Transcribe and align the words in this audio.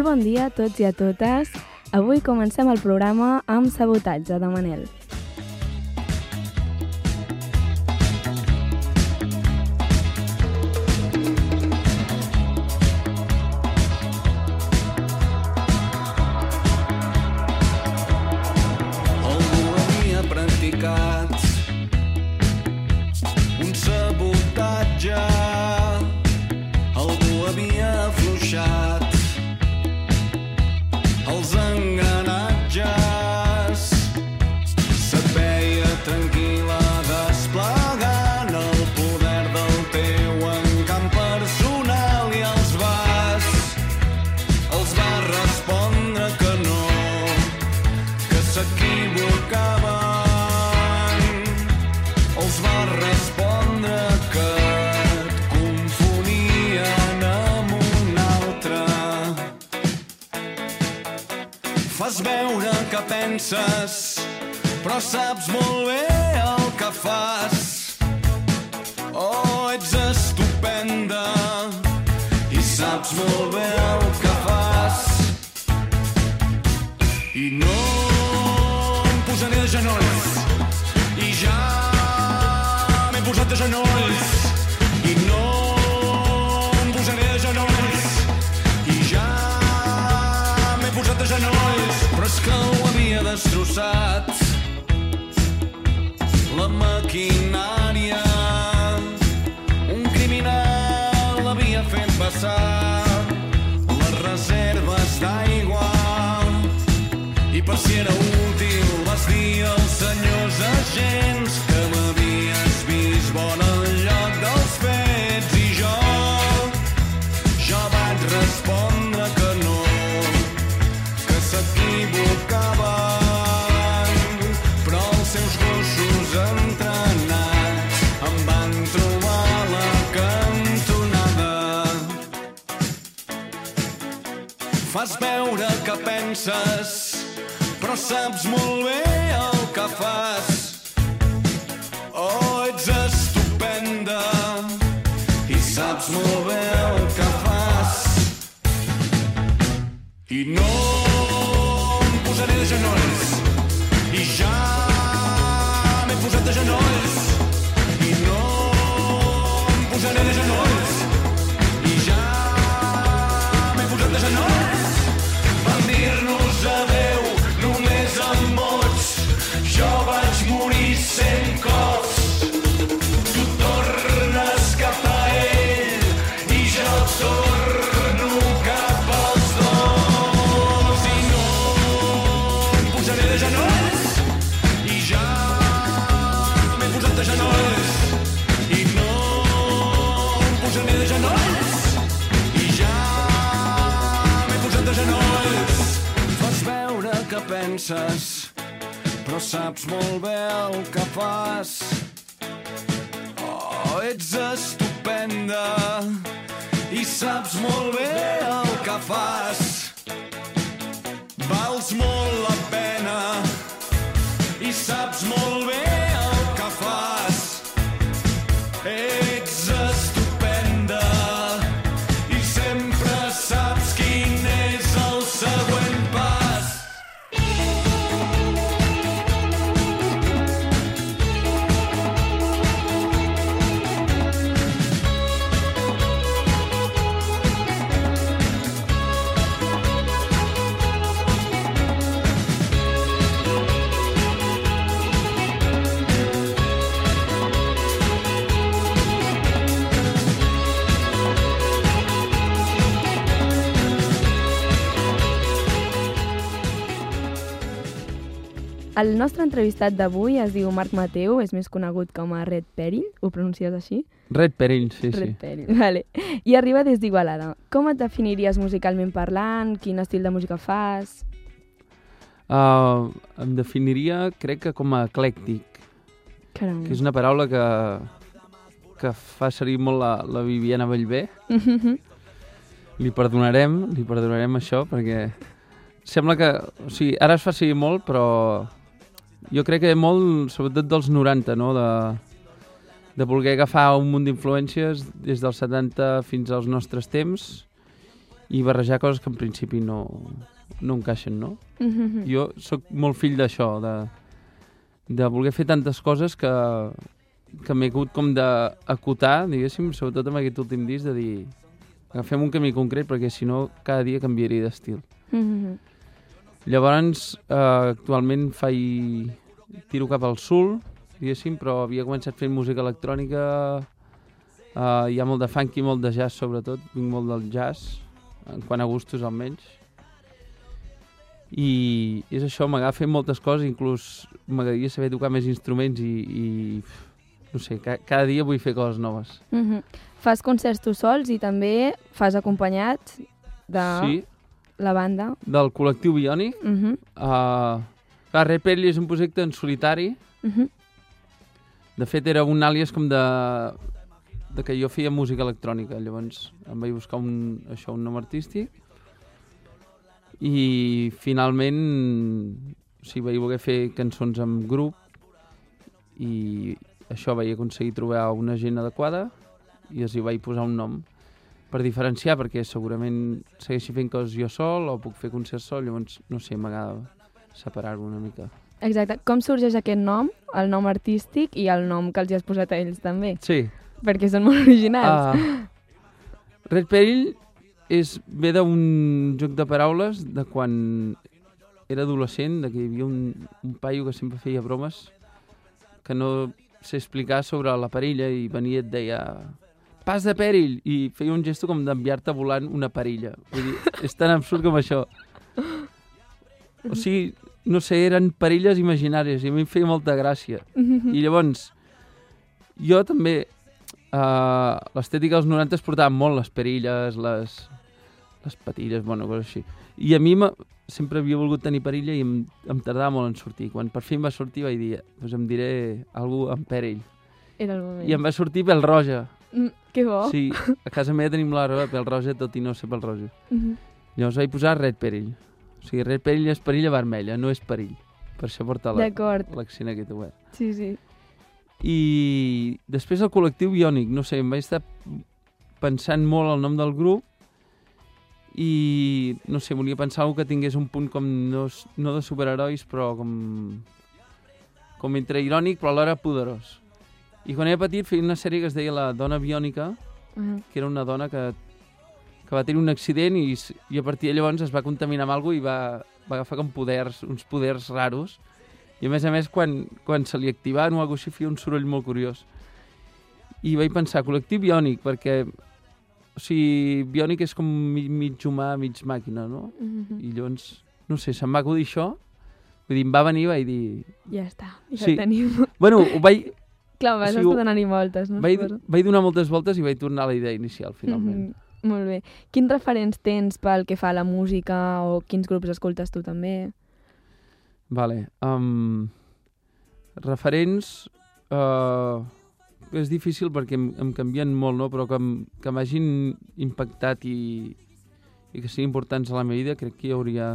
Molt 0.00 0.16
bon 0.16 0.22
dia 0.24 0.46
a 0.48 0.52
tots 0.56 0.78
i 0.80 0.86
a 0.88 0.94
totes. 0.96 1.50
Avui 1.92 2.22
comencem 2.24 2.70
el 2.72 2.80
programa 2.80 3.28
amb 3.58 3.68
Sabotatge 3.68 4.40
de 4.40 4.48
Manel. 4.48 4.88
I 77.32 77.48
no 77.52 79.04
em 79.06 79.20
posaré 79.22 79.60
de 79.60 79.68
genolls. 79.68 80.30
I 81.16 81.28
ja 81.38 81.58
m'he 83.12 83.20
posat 83.22 83.52
de 83.52 83.58
genolls. 83.60 84.32
I 85.06 85.14
no 85.28 85.44
em 86.82 86.90
posaré 86.90 87.28
de 87.28 87.38
genolls. 87.44 88.08
I 88.90 88.96
ja 89.12 89.28
m'he 90.82 90.90
posat 90.96 91.22
de 91.22 91.28
genolls. 91.30 92.00
Però 92.16 92.26
és 92.26 92.40
que 92.48 92.56
ho 92.56 92.88
havia 92.88 93.22
destrossat. 93.28 94.32
La 96.58 96.66
maquinària. 96.66 98.24
Un 99.86 100.02
criminal 100.18 101.44
l'havia 101.46 101.86
fet 101.94 102.10
passar 102.18 103.09
per 107.70 107.78
si 107.78 107.94
era 107.98 108.12
útil. 108.12 109.04
Vas 109.06 109.26
dir 109.26 109.64
als 109.64 109.90
senyors 110.02 110.58
agents 110.74 111.54
que 111.68 111.80
m'havies 111.92 112.76
vist 112.88 113.30
bon 113.36 113.58
al 113.70 113.84
lloc 114.06 114.32
dels 114.44 114.74
fets. 114.82 115.50
I 115.64 115.66
jo, 115.78 115.96
jo 117.68 117.80
vaig 117.94 118.18
respondre 118.34 119.24
que 119.38 119.50
no, 119.62 119.78
que 121.28 121.38
s'equivocaven, 121.50 124.18
però 124.86 125.02
els 125.18 125.28
seus 125.36 125.54
gossos 125.62 126.30
entrenats 126.46 127.96
em 128.30 128.36
van 128.50 128.72
trobar 128.96 129.46
a 129.60 129.62
la 129.76 129.92
cantonada. 130.18 131.54
Fas 134.90 135.12
veure 135.22 135.68
que 135.86 135.96
penses, 136.02 136.99
però 137.90 137.98
saps 137.98 138.44
molt 138.46 138.84
bé 138.84 139.02
el 139.34 139.62
que 139.74 139.86
fas. 139.98 140.60
Oh, 142.14 142.62
ets 142.68 142.86
estupenda 142.86 144.20
i 145.50 145.58
saps 145.58 146.12
molt 146.14 146.46
bé 146.46 146.60
el 146.86 147.06
que 147.18 147.30
fas. 147.42 148.02
I 150.30 150.44
no 150.54 151.09
penses 197.80 198.52
però 199.24 199.38
saps 199.40 199.86
molt 199.86 200.22
bé 200.24 200.34
el 200.34 200.82
que 200.92 201.04
fas. 201.14 201.70
Oh, 203.40 204.00
ets 204.02 204.32
estupenda 204.34 205.62
i 206.92 207.04
saps 207.04 207.54
molt 207.62 207.94
bé 207.96 208.10
el 208.48 208.74
que 208.84 208.98
fas. 209.06 209.62
Vals 211.46 211.92
molt 212.00 212.36
la 212.48 212.56
pena 212.74 213.18
i 214.60 214.74
saps 214.74 215.24
molt 215.30 215.70
bé 215.70 215.80
el 216.26 216.44
que 216.60 216.70
fas. 216.82 217.40
Ets 218.84 219.58
estupenda 219.68 219.99
El 259.00 259.14
nostre 259.16 259.40
entrevistat 259.46 259.94
d'avui 259.96 260.34
es 260.42 260.50
diu 260.52 260.68
Marc 260.76 260.90
Mateu, 260.92 261.38
és 261.40 261.54
més 261.56 261.70
conegut 261.72 262.10
com 262.12 262.34
a 262.36 262.42
Red 262.44 262.66
Peril, 262.76 263.06
ho 263.24 263.30
pronuncies 263.32 263.72
així? 263.72 264.02
Red 264.36 264.52
Perill, 264.60 264.90
sí, 264.92 265.08
Red 265.14 265.30
sí. 265.30 265.36
Peril, 265.40 265.68
vale. 265.78 266.02
I 266.44 266.56
arriba 266.58 266.82
des 266.84 266.98
d'Igualada. 267.00 267.54
Com 267.72 267.88
et 267.88 267.96
definiries 267.96 268.58
musicalment 268.60 269.08
parlant? 269.14 269.78
Quin 269.80 270.02
estil 270.02 270.26
de 270.26 270.32
música 270.34 270.58
fas? 270.60 271.22
Uh, 272.50 273.08
em 273.40 273.54
definiria, 273.56 274.18
crec 274.42 274.66
que 274.66 274.72
com 274.76 274.92
a 274.98 275.06
eclèctic, 275.06 275.78
Caram. 276.58 276.82
que 276.84 276.92
és 276.92 277.00
una 277.00 277.12
paraula 277.16 277.46
que, 277.48 277.62
que 279.00 279.12
fa 279.14 279.48
servir 279.54 279.78
molt 279.80 280.02
la, 280.02 280.10
la 280.28 280.42
Viviana 280.44 280.88
Bellver. 280.90 281.22
Li 283.00 283.14
perdonarem, 283.16 283.78
li 283.96 284.04
perdonarem 284.04 284.60
això, 284.60 284.82
perquè 284.90 285.30
sembla 286.04 286.36
que... 286.36 286.50
O 286.84 286.92
sigui, 286.92 287.14
ara 287.16 287.38
es 287.40 287.46
fa 287.46 287.54
servir 287.56 287.78
molt, 287.80 288.04
però 288.04 288.26
jo 289.50 289.64
crec 289.66 289.82
que 289.82 289.94
molt, 289.98 290.50
sobretot 290.54 290.88
dels 290.90 291.10
90, 291.10 291.56
no?, 291.58 291.72
de, 291.74 291.88
de 293.16 293.26
voler 293.26 293.56
agafar 293.56 293.96
un 293.98 294.10
munt 294.12 294.24
d'influències 294.28 295.02
des 295.26 295.42
dels 295.42 295.58
70 295.60 296.22
fins 296.28 296.52
als 296.54 296.68
nostres 296.70 297.10
temps 297.10 297.50
i 298.50 298.62
barrejar 298.66 299.00
coses 299.02 299.20
que 299.22 299.30
en 299.30 299.36
principi 299.38 299.80
no, 299.82 300.04
no 300.80 300.96
encaixen, 300.98 301.38
no? 301.40 301.56
Mhm. 301.80 302.24
Jo 302.30 302.50
sóc 302.58 302.86
molt 302.90 303.18
fill 303.18 303.36
d'això, 303.38 303.78
de, 303.82 303.94
de 305.10 305.28
voler 305.30 305.52
fer 305.52 305.66
tantes 305.66 306.00
coses 306.02 306.36
que, 306.38 306.50
que 307.66 307.74
m'he 307.74 307.90
hagut 307.90 308.12
com 308.14 308.32
d'acotar, 308.34 309.48
diguéssim, 309.50 309.92
sobretot 309.92 310.30
amb 310.30 310.40
aquest 310.40 310.58
últim 310.62 310.86
disc, 310.86 311.06
de 311.06 311.14
dir 311.14 311.34
agafem 312.10 312.42
un 312.42 312.50
camí 312.50 312.72
concret 312.74 313.06
perquè 313.06 313.30
si 313.30 313.46
no 313.46 313.68
cada 313.86 314.02
dia 314.06 314.22
canviaria 314.22 314.66
d'estil. 314.66 314.98
Mhm. 315.30 315.78
Llavors, 316.66 317.38
eh, 317.48 317.94
actualment 317.94 318.50
faig... 318.52 319.30
tiro 319.90 320.06
cap 320.08 320.22
al 320.24 320.36
sul, 320.38 320.78
diguéssim, 321.20 321.56
però 321.60 321.84
havia 321.84 322.04
començat 322.04 322.34
fent 322.38 322.52
música 322.52 322.80
electrònica, 322.80 323.42
eh, 324.74 325.06
hi 325.12 325.20
ha 325.20 325.24
molt 325.28 325.40
de 325.42 325.48
funky, 325.48 325.82
molt 325.82 326.00
de 326.02 326.10
jazz 326.16 326.34
sobretot, 326.40 326.80
vinc 326.94 327.10
molt 327.12 327.28
del 327.28 327.50
jazz, 327.52 327.98
en 328.52 328.62
quant 328.62 328.80
a 328.80 328.84
gustos 328.88 329.22
almenys. 329.22 329.60
I 331.50 332.22
és 332.30 332.44
això, 332.46 332.68
m'agafa 332.70 333.08
moltes 333.10 333.40
coses, 333.42 333.66
inclús 333.66 334.26
m'agradaria 334.46 334.90
saber 334.90 335.10
tocar 335.10 335.30
més 335.34 335.48
instruments 335.50 335.98
i, 335.98 336.12
i 336.22 336.44
no 337.50 337.58
sé, 337.58 337.80
ca 337.82 337.96
cada 338.06 338.28
dia 338.28 338.44
vull 338.46 338.60
fer 338.62 338.74
coses 338.76 339.00
noves. 339.02 339.40
Mhm. 339.50 339.80
Fas 340.22 340.42
concerts 340.44 340.82
tu 340.84 340.92
sols 340.94 341.30
i 341.32 341.38
també 341.42 341.94
fas 342.12 342.36
acompanyat 342.38 343.16
de 343.66 343.84
Sí, 344.04 344.24
la 344.78 344.92
banda. 344.92 345.32
del 345.46 345.72
col·lectiu 345.72 346.14
Biònic. 346.14 346.54
Mhm. 346.62 346.96
Uh, 347.16 347.80
clar, 348.30 348.46
Red 348.48 348.62
Perry 348.62 348.88
és 348.88 348.98
un 348.98 349.06
projecte 349.10 349.42
en 349.42 349.52
solitari, 349.52 350.14
Mhm. 350.42 350.68
De 351.96 352.06
fet, 352.06 352.26
era 352.26 352.44
un 352.44 352.62
àlies 352.64 352.92
com 352.96 353.08
de, 353.10 353.18
de 354.56 354.62
que 354.64 354.72
jo 354.80 354.88
feia 354.88 355.10
música 355.10 355.42
electrònica. 355.44 355.98
Llavors 356.00 356.54
em 356.64 356.80
vaig 356.80 356.94
buscar 356.96 357.18
un, 357.20 357.60
això, 357.68 357.92
un 357.92 358.04
nom 358.04 358.16
artístic 358.16 358.70
i 360.40 361.12
finalment 361.20 361.82
o 363.02 363.04
sigui, 363.04 363.26
vaig 363.26 363.38
voler 363.42 363.58
fer 363.60 363.92
cançons 363.92 364.40
amb 364.40 364.64
grup 364.68 364.94
i 366.20 366.74
això 367.12 367.36
vaig 367.36 367.52
aconseguir 367.52 367.92
trobar 367.92 368.30
una 368.32 368.56
gent 368.56 368.80
adequada 368.80 369.26
i 369.92 370.00
els 370.02 370.16
hi 370.16 370.24
vaig 370.24 370.40
posar 370.40 370.64
un 370.64 370.76
nom 370.76 371.02
per 371.70 371.82
diferenciar, 371.84 372.38
perquè 372.40 372.64
segurament 372.64 373.42
segueixi 373.58 373.92
fent 373.92 374.08
coses 374.10 374.32
jo 374.32 374.48
sol 374.48 374.88
o 374.88 374.98
puc 374.98 375.14
fer 375.20 375.30
concerts 375.30 375.68
sol, 375.68 375.84
llavors, 375.84 376.20
no 376.30 376.40
sé, 376.40 376.56
m'agrada 376.56 376.96
separar-ho 377.60 378.02
una 378.06 378.20
mica. 378.22 378.48
Exacte. 378.80 379.18
Com 379.28 379.42
sorgeix 379.44 379.76
aquest 379.76 380.00
nom, 380.00 380.30
el 380.56 380.72
nom 380.72 380.88
artístic 380.88 381.54
i 381.60 381.68
el 381.68 381.84
nom 381.88 382.08
que 382.12 382.24
els 382.24 382.32
hi 382.32 382.38
has 382.38 382.46
posat 382.48 382.72
a 382.72 382.80
ells 382.80 383.02
també? 383.04 383.34
Sí, 383.44 383.66
Perquè 384.04 384.30
són 384.32 384.46
molt 384.48 384.62
originals. 384.64 385.36
Uh, 385.36 386.72
Red 386.72 386.88
Perill 386.90 387.24
és, 387.92 388.16
ve 388.26 388.52
d'un 388.56 389.36
joc 389.40 389.56
de 389.58 389.66
paraules 389.68 390.22
de 390.36 390.46
quan 390.48 390.72
era 391.90 392.06
adolescent, 392.06 392.60
de 392.64 392.70
que 392.70 392.78
hi 392.78 392.88
havia 392.88 393.06
un, 393.06 393.48
un 393.66 393.74
paio 393.82 394.06
que 394.06 394.14
sempre 394.16 394.38
feia 394.38 394.62
bromes 394.62 395.08
que 396.06 396.14
no 396.14 396.52
sé 396.80 396.96
explicar 396.96 397.42
sobre 397.44 397.74
la 397.76 397.90
perilla 397.92 398.30
i 398.32 398.46
venia 398.48 398.78
i 398.78 398.84
et 398.84 398.88
deia 398.88 399.18
pas 400.06 400.24
de 400.24 400.32
perill 400.38 400.78
i 400.88 401.10
feia 401.14 401.34
un 401.34 401.42
gesto 401.44 401.68
com 401.68 401.82
d'enviar-te 401.84 402.32
volant 402.34 402.70
una 402.70 402.88
perilla. 402.88 403.34
Vull 403.52 403.68
dir, 403.68 403.76
és 404.06 404.16
tan 404.16 404.32
absurd 404.32 404.64
com 404.64 404.78
això. 404.78 405.02
O 406.88 406.96
sigui, 406.96 407.34
no 407.64 407.80
sé, 407.84 408.06
eren 408.06 408.30
perilles 408.32 408.78
imaginàries 408.80 409.44
i 409.44 409.50
a 409.50 409.52
mi 409.52 409.64
em 409.64 409.68
feia 409.68 409.88
molta 409.88 410.16
gràcia. 410.16 410.62
I 410.76 411.20
llavors, 411.20 411.70
jo 412.80 413.02
també, 413.04 413.44
uh, 414.12 414.78
l'estètica 414.96 415.38
dels 415.38 415.48
90 415.50 415.76
es 415.76 415.84
portaven 415.84 416.16
molt 416.16 416.38
les 416.38 416.50
perilles, 416.50 417.16
les, 417.20 417.56
les 418.44 418.56
patilles, 418.64 419.04
bueno, 419.04 419.28
coses 419.28 419.46
així. 419.46 419.64
I 420.00 420.14
a 420.16 420.20
mi 420.22 420.36
sempre 420.90 421.20
havia 421.20 421.38
volgut 421.38 421.62
tenir 421.62 421.82
perilla 421.84 422.14
i 422.16 422.22
em, 422.24 422.44
em 422.68 422.80
tardava 422.82 423.12
molt 423.14 423.30
en 423.30 423.36
sortir. 423.38 423.70
Quan 423.70 423.90
per 423.92 424.02
fi 424.02 424.16
em 424.18 424.24
va 424.26 424.32
sortir 424.34 424.64
vaig 424.66 424.78
dir, 424.80 424.96
doncs 425.20 425.36
em 425.36 425.44
diré 425.46 425.70
algú 426.18 426.48
amb 426.50 426.66
perill. 426.68 426.98
Era 427.60 427.76
el 427.76 427.84
moment. 427.84 428.08
I 428.08 428.16
em 428.16 428.24
va 428.24 428.32
sortir 428.34 428.64
pèl 428.66 428.82
roja. 428.82 429.26
Mm, 429.52 429.70
que 429.94 430.04
bo. 430.06 430.24
Sí, 430.32 430.48
a 430.86 430.90
casa 430.90 431.14
meva 431.14 431.30
tenim 431.30 431.52
l'arbre 431.54 431.84
de 431.84 431.92
pèl 431.92 432.08
roja, 432.08 432.34
tot 432.34 432.56
i 432.56 432.64
no 432.64 432.74
ser 432.74 432.90
pèl 432.90 433.04
roja. 433.04 433.30
Mhm. 433.50 433.76
Llavors 434.16 434.40
vaig 434.40 434.50
posar 434.50 434.76
red 434.78 434.98
perill. 434.98 435.30
O 435.80 435.86
sigui, 435.88 436.02
red 436.04 436.20
perill 436.22 436.48
és 436.52 436.60
perilla 436.60 436.90
vermella, 436.90 437.36
no 437.36 437.50
és 437.50 437.60
perill. 437.60 437.96
Per 438.38 438.48
això 438.48 438.64
porta 438.66 438.92
la- 438.92 439.02
l'accent 439.56 439.88
aquest 439.88 440.10
obert. 440.10 440.34
Sí, 440.52 440.72
sí. 440.74 440.96
I 441.82 442.78
després 442.86 443.20
el 443.24 443.30
col·lectiu 443.30 443.70
Biònic, 443.72 444.08
no 444.08 444.22
sé, 444.22 444.38
em 444.38 444.50
vaig 444.50 444.60
estar 444.60 444.82
pensant 445.80 446.24
molt 446.28 446.52
el 446.54 446.60
nom 446.60 446.76
del 446.76 446.92
grup 446.92 447.24
i, 448.56 449.36
no 449.48 449.60
sé, 449.60 449.74
volia 449.74 449.96
pensar 449.96 450.26
que 450.36 450.44
tingués 450.44 450.74
un 450.76 450.88
punt 450.88 451.08
com, 451.08 451.24
no, 451.50 451.68
no 451.96 452.14
de 452.16 452.22
superherois, 452.22 452.84
però 452.84 453.14
com, 453.16 453.80
com 455.00 455.16
entre 455.16 455.40
irònic, 455.40 455.78
però 455.80 455.92
alhora 455.94 456.16
poderós. 456.16 456.80
I 457.46 457.54
quan 457.56 457.68
era 457.70 457.78
petit 457.80 458.04
feia 458.06 458.22
una 458.22 458.36
sèrie 458.36 458.60
que 458.60 458.66
es 458.68 458.74
deia 458.76 458.92
La 458.92 459.12
dona 459.12 459.38
biònica, 459.38 459.94
Uh 460.36 460.42
-huh. 460.42 460.62
que 460.72 460.78
era 460.78 460.86
una 460.86 461.04
dona 461.04 461.28
que, 461.28 461.52
que 462.50 462.56
va 462.58 462.64
tenir 462.66 462.80
un 462.82 462.90
accident 462.90 463.36
i, 463.38 463.54
i 463.94 464.00
a 464.00 464.02
partir 464.02 464.28
de 464.32 464.34
llavors 464.34 464.64
es 464.66 464.72
va 464.74 464.82
contaminar 464.82 465.22
amb 465.28 465.36
alguna 465.36 465.54
i 465.54 465.60
va, 465.62 465.76
va 466.26 466.40
agafar 466.40 466.58
com 466.58 466.72
poders, 466.74 467.22
uns 467.22 467.44
poders 467.46 467.86
raros. 467.94 468.40
I 469.00 469.06
a 469.06 469.12
més 469.12 469.24
a 469.24 469.30
més, 469.30 469.46
quan, 469.48 469.84
quan 470.04 470.26
se 470.26 470.36
li 470.42 470.50
activaven 470.50 470.98
o 470.98 471.00
alguna 471.00 471.14
cosa 471.14 471.30
així, 471.30 471.36
feia 471.38 471.48
un 471.48 471.56
soroll 471.62 471.86
molt 471.86 472.04
curiós. 472.08 472.42
I 473.62 473.76
vaig 473.78 473.94
pensar, 473.94 474.24
col·lectiu 474.26 474.58
biònic, 474.60 474.98
perquè 475.06 475.44
o 475.46 476.42
sigui, 476.42 477.04
biònic 477.14 477.46
és 477.46 477.54
com 477.54 477.64
mig, 477.70 478.34
humà, 478.50 478.74
mig 478.80 478.98
màquina, 479.06 479.46
no? 479.48 479.70
Mhm. 479.78 480.18
I 480.18 480.34
llavors, 480.34 480.82
no 481.08 481.16
sé, 481.22 481.32
se'm 481.36 481.54
va 481.54 481.62
acudir 481.62 481.86
això, 481.86 482.10
vull 482.90 482.98
dir, 482.98 483.06
em 483.06 483.14
va 483.14 483.22
venir 483.30 483.46
i 483.46 483.50
vaig 483.54 483.66
dir... 483.70 484.04
Ja 484.34 484.44
està, 484.50 484.74
ja 484.90 485.04
Sí. 485.06 485.16
tenim. 485.16 485.54
Bueno, 485.78 486.02
ho 486.02 486.18
vaig, 486.20 486.50
Clar, 487.00 487.14
vas 487.16 487.30
O 487.30 487.38
sigui, 487.38 487.46
estar 487.48 487.62
donant-hi 487.62 487.84
voltes, 487.88 488.28
no? 488.28 488.42
vaig, 488.44 488.60
vaig 488.86 489.04
donar 489.06 489.22
moltes 489.24 489.48
voltes 489.48 489.78
i 489.78 489.80
vaig 489.80 489.96
tornar 489.98 490.26
a 490.26 490.26
la 490.26 490.34
idea 490.34 490.52
inicial, 490.52 490.92
finalment. 490.92 491.46
Mhm. 491.48 491.69
Molt 491.82 492.06
bé. 492.06 492.22
Quins 492.52 492.70
referents 492.70 493.18
tens 493.24 493.56
pel 493.58 493.86
que 493.88 493.96
fa 493.96 494.10
a 494.10 494.16
la 494.16 494.24
música 494.24 495.00
o 495.06 495.20
quins 495.22 495.46
grups 495.48 495.68
escoltes 495.72 496.10
tu 496.10 496.22
també? 496.22 496.70
Vale. 497.88 498.28
Um, 498.42 499.08
referents... 500.16 501.08
Uh, 501.50 502.22
és 502.94 503.06
difícil 503.10 503.50
perquè 503.54 503.76
em, 503.78 503.88
em 504.02 504.08
canvien 504.14 504.50
molt, 504.54 504.74
no? 504.78 504.86
però 504.90 505.04
que, 505.06 505.14
em- 505.18 505.44
que 505.62 505.70
m'hagin 505.70 506.06
impactat 506.58 507.22
i, 507.28 507.70
i 508.50 508.62
que 508.62 508.66
siguin 508.70 508.88
importants 508.88 509.30
a 509.30 509.36
la 509.36 509.44
meva 509.46 509.58
vida, 509.60 509.74
crec 509.78 509.94
que 510.00 510.08
hi 510.08 510.14
hauria 510.16 510.48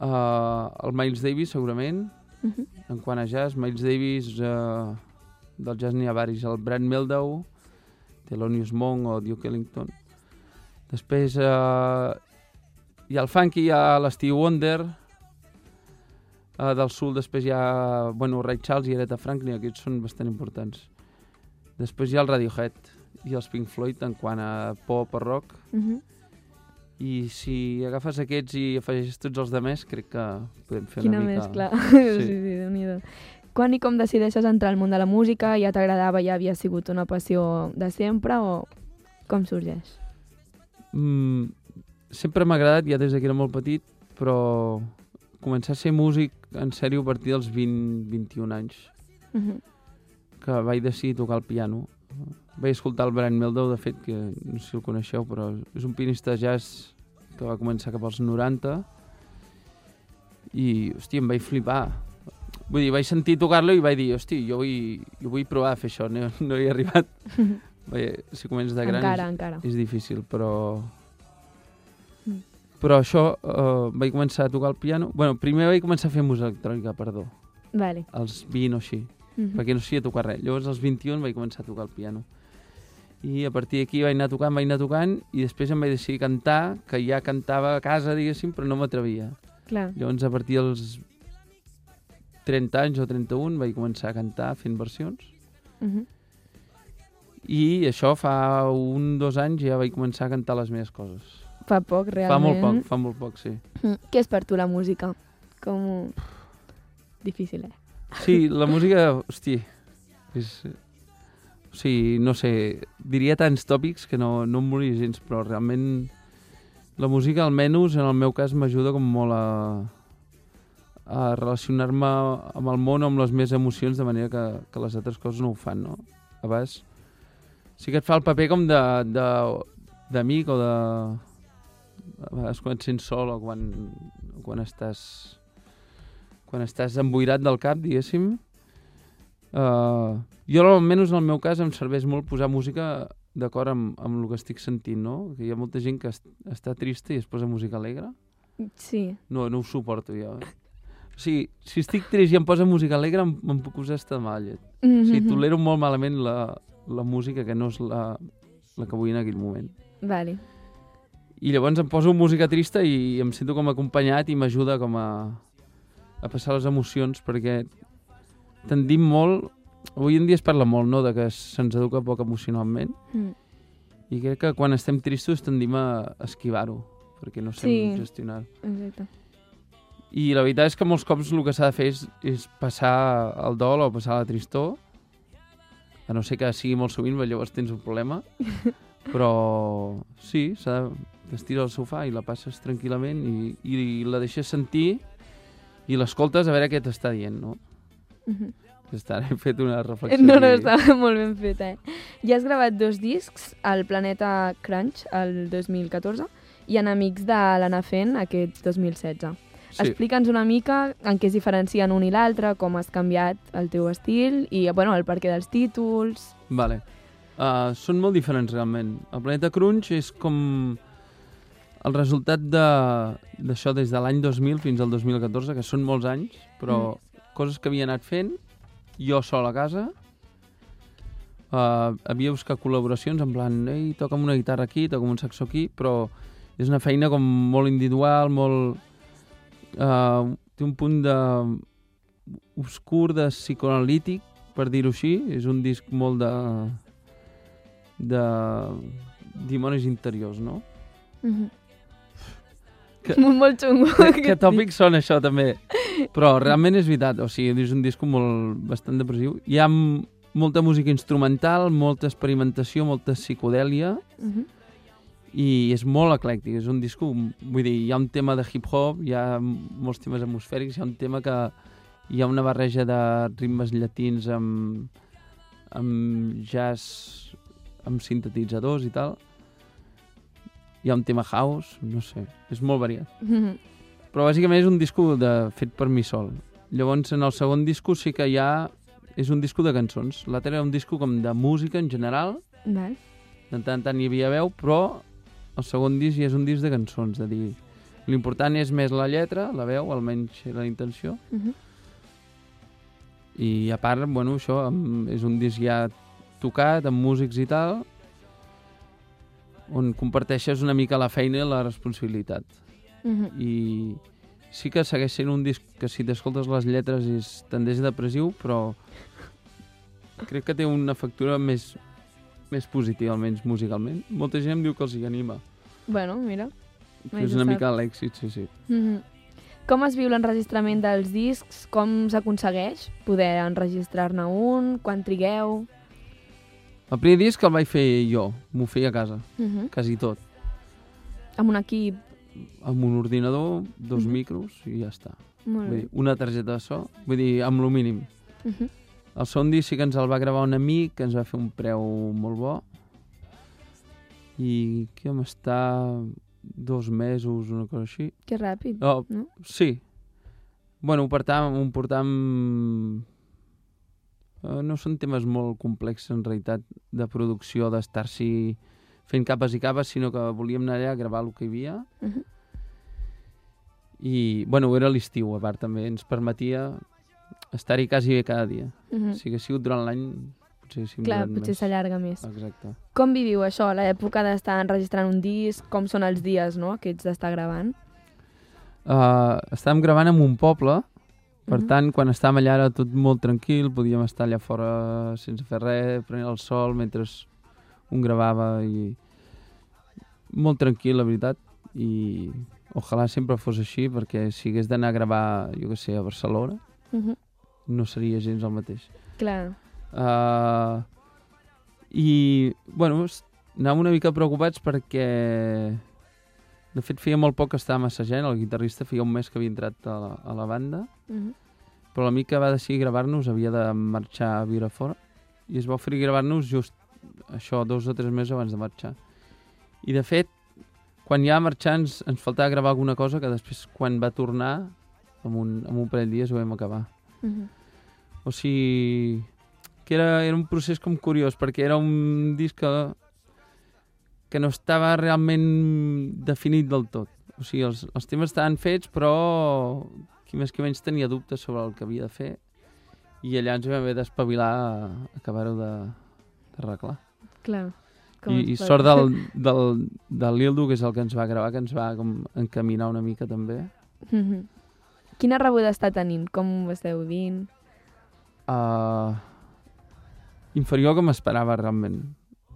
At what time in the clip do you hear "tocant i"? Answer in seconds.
84.78-85.40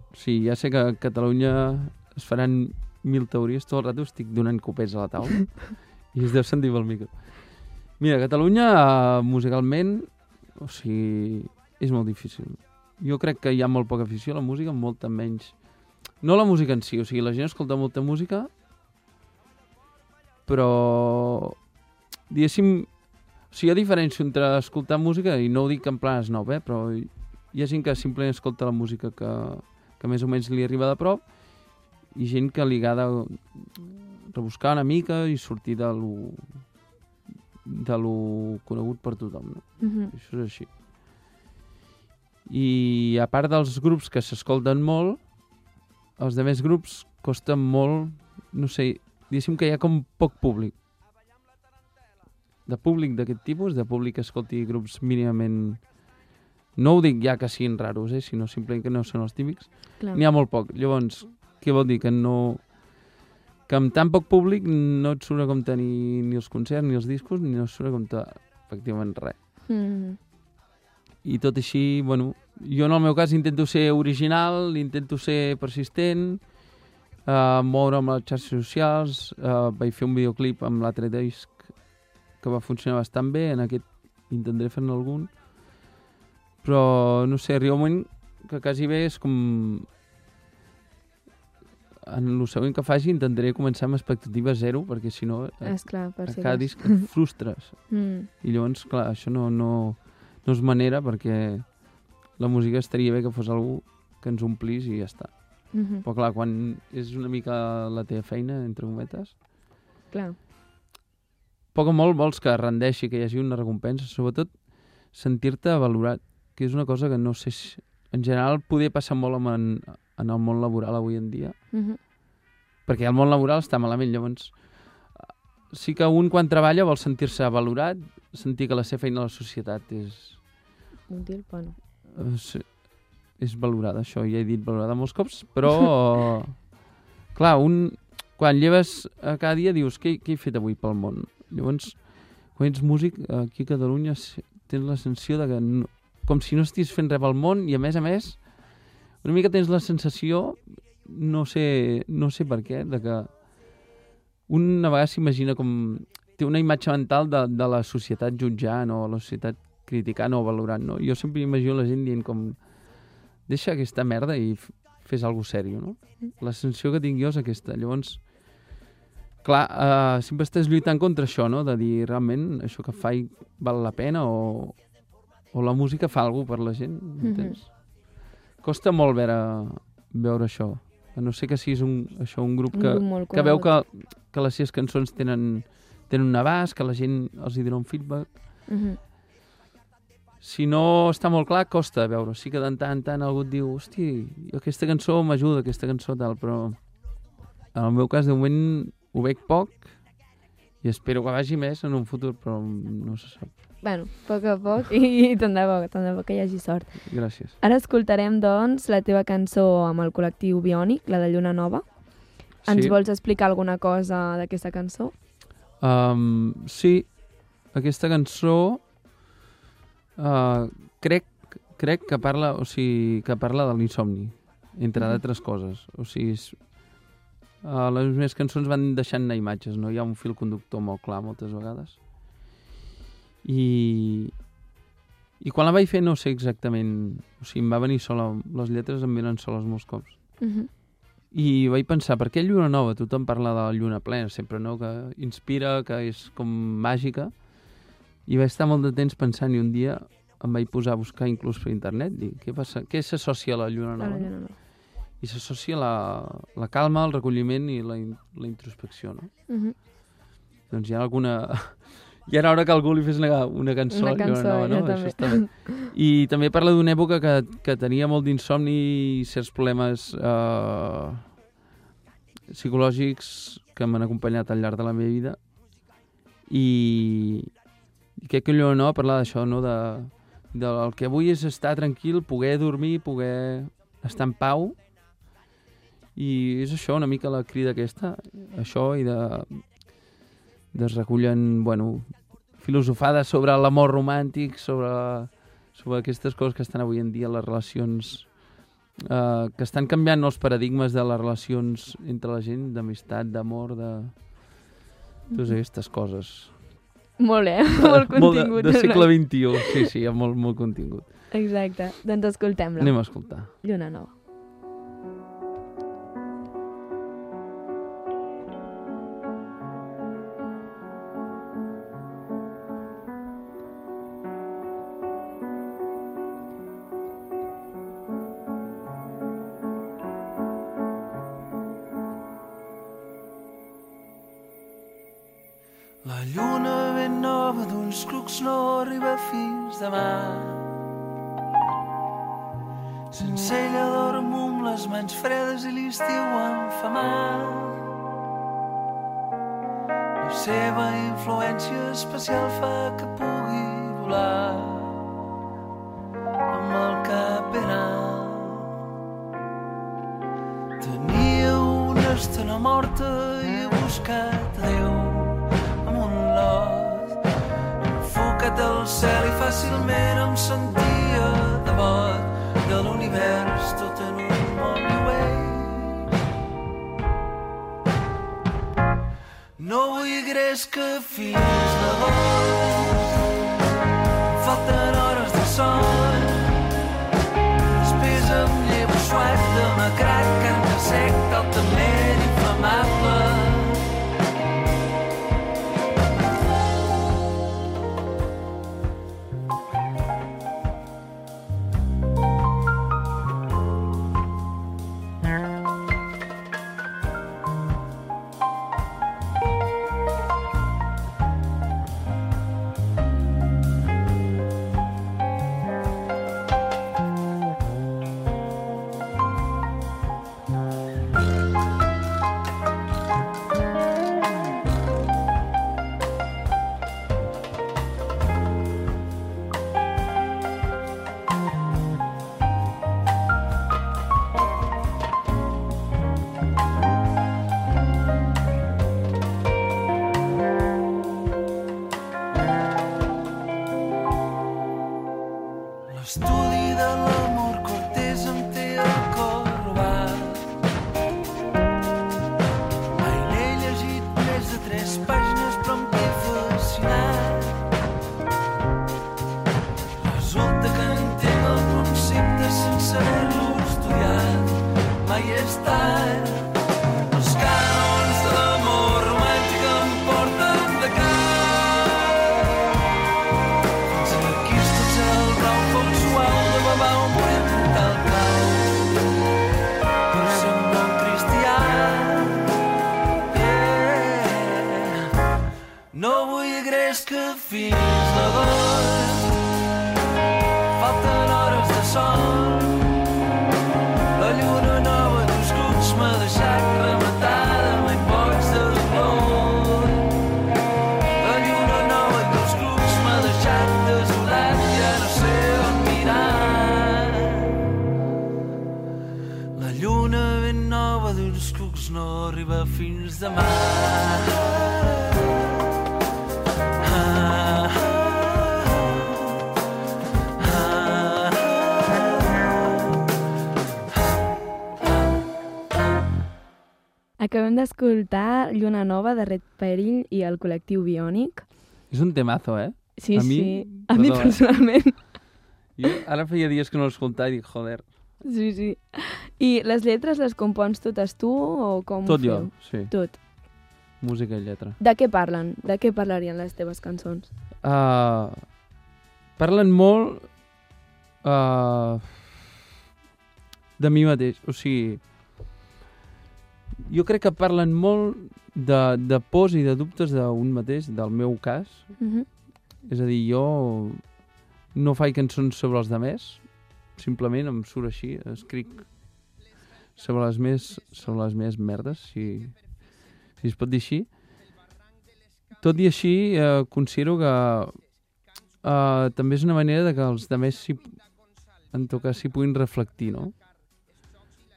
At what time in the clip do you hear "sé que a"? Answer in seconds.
0.59-0.95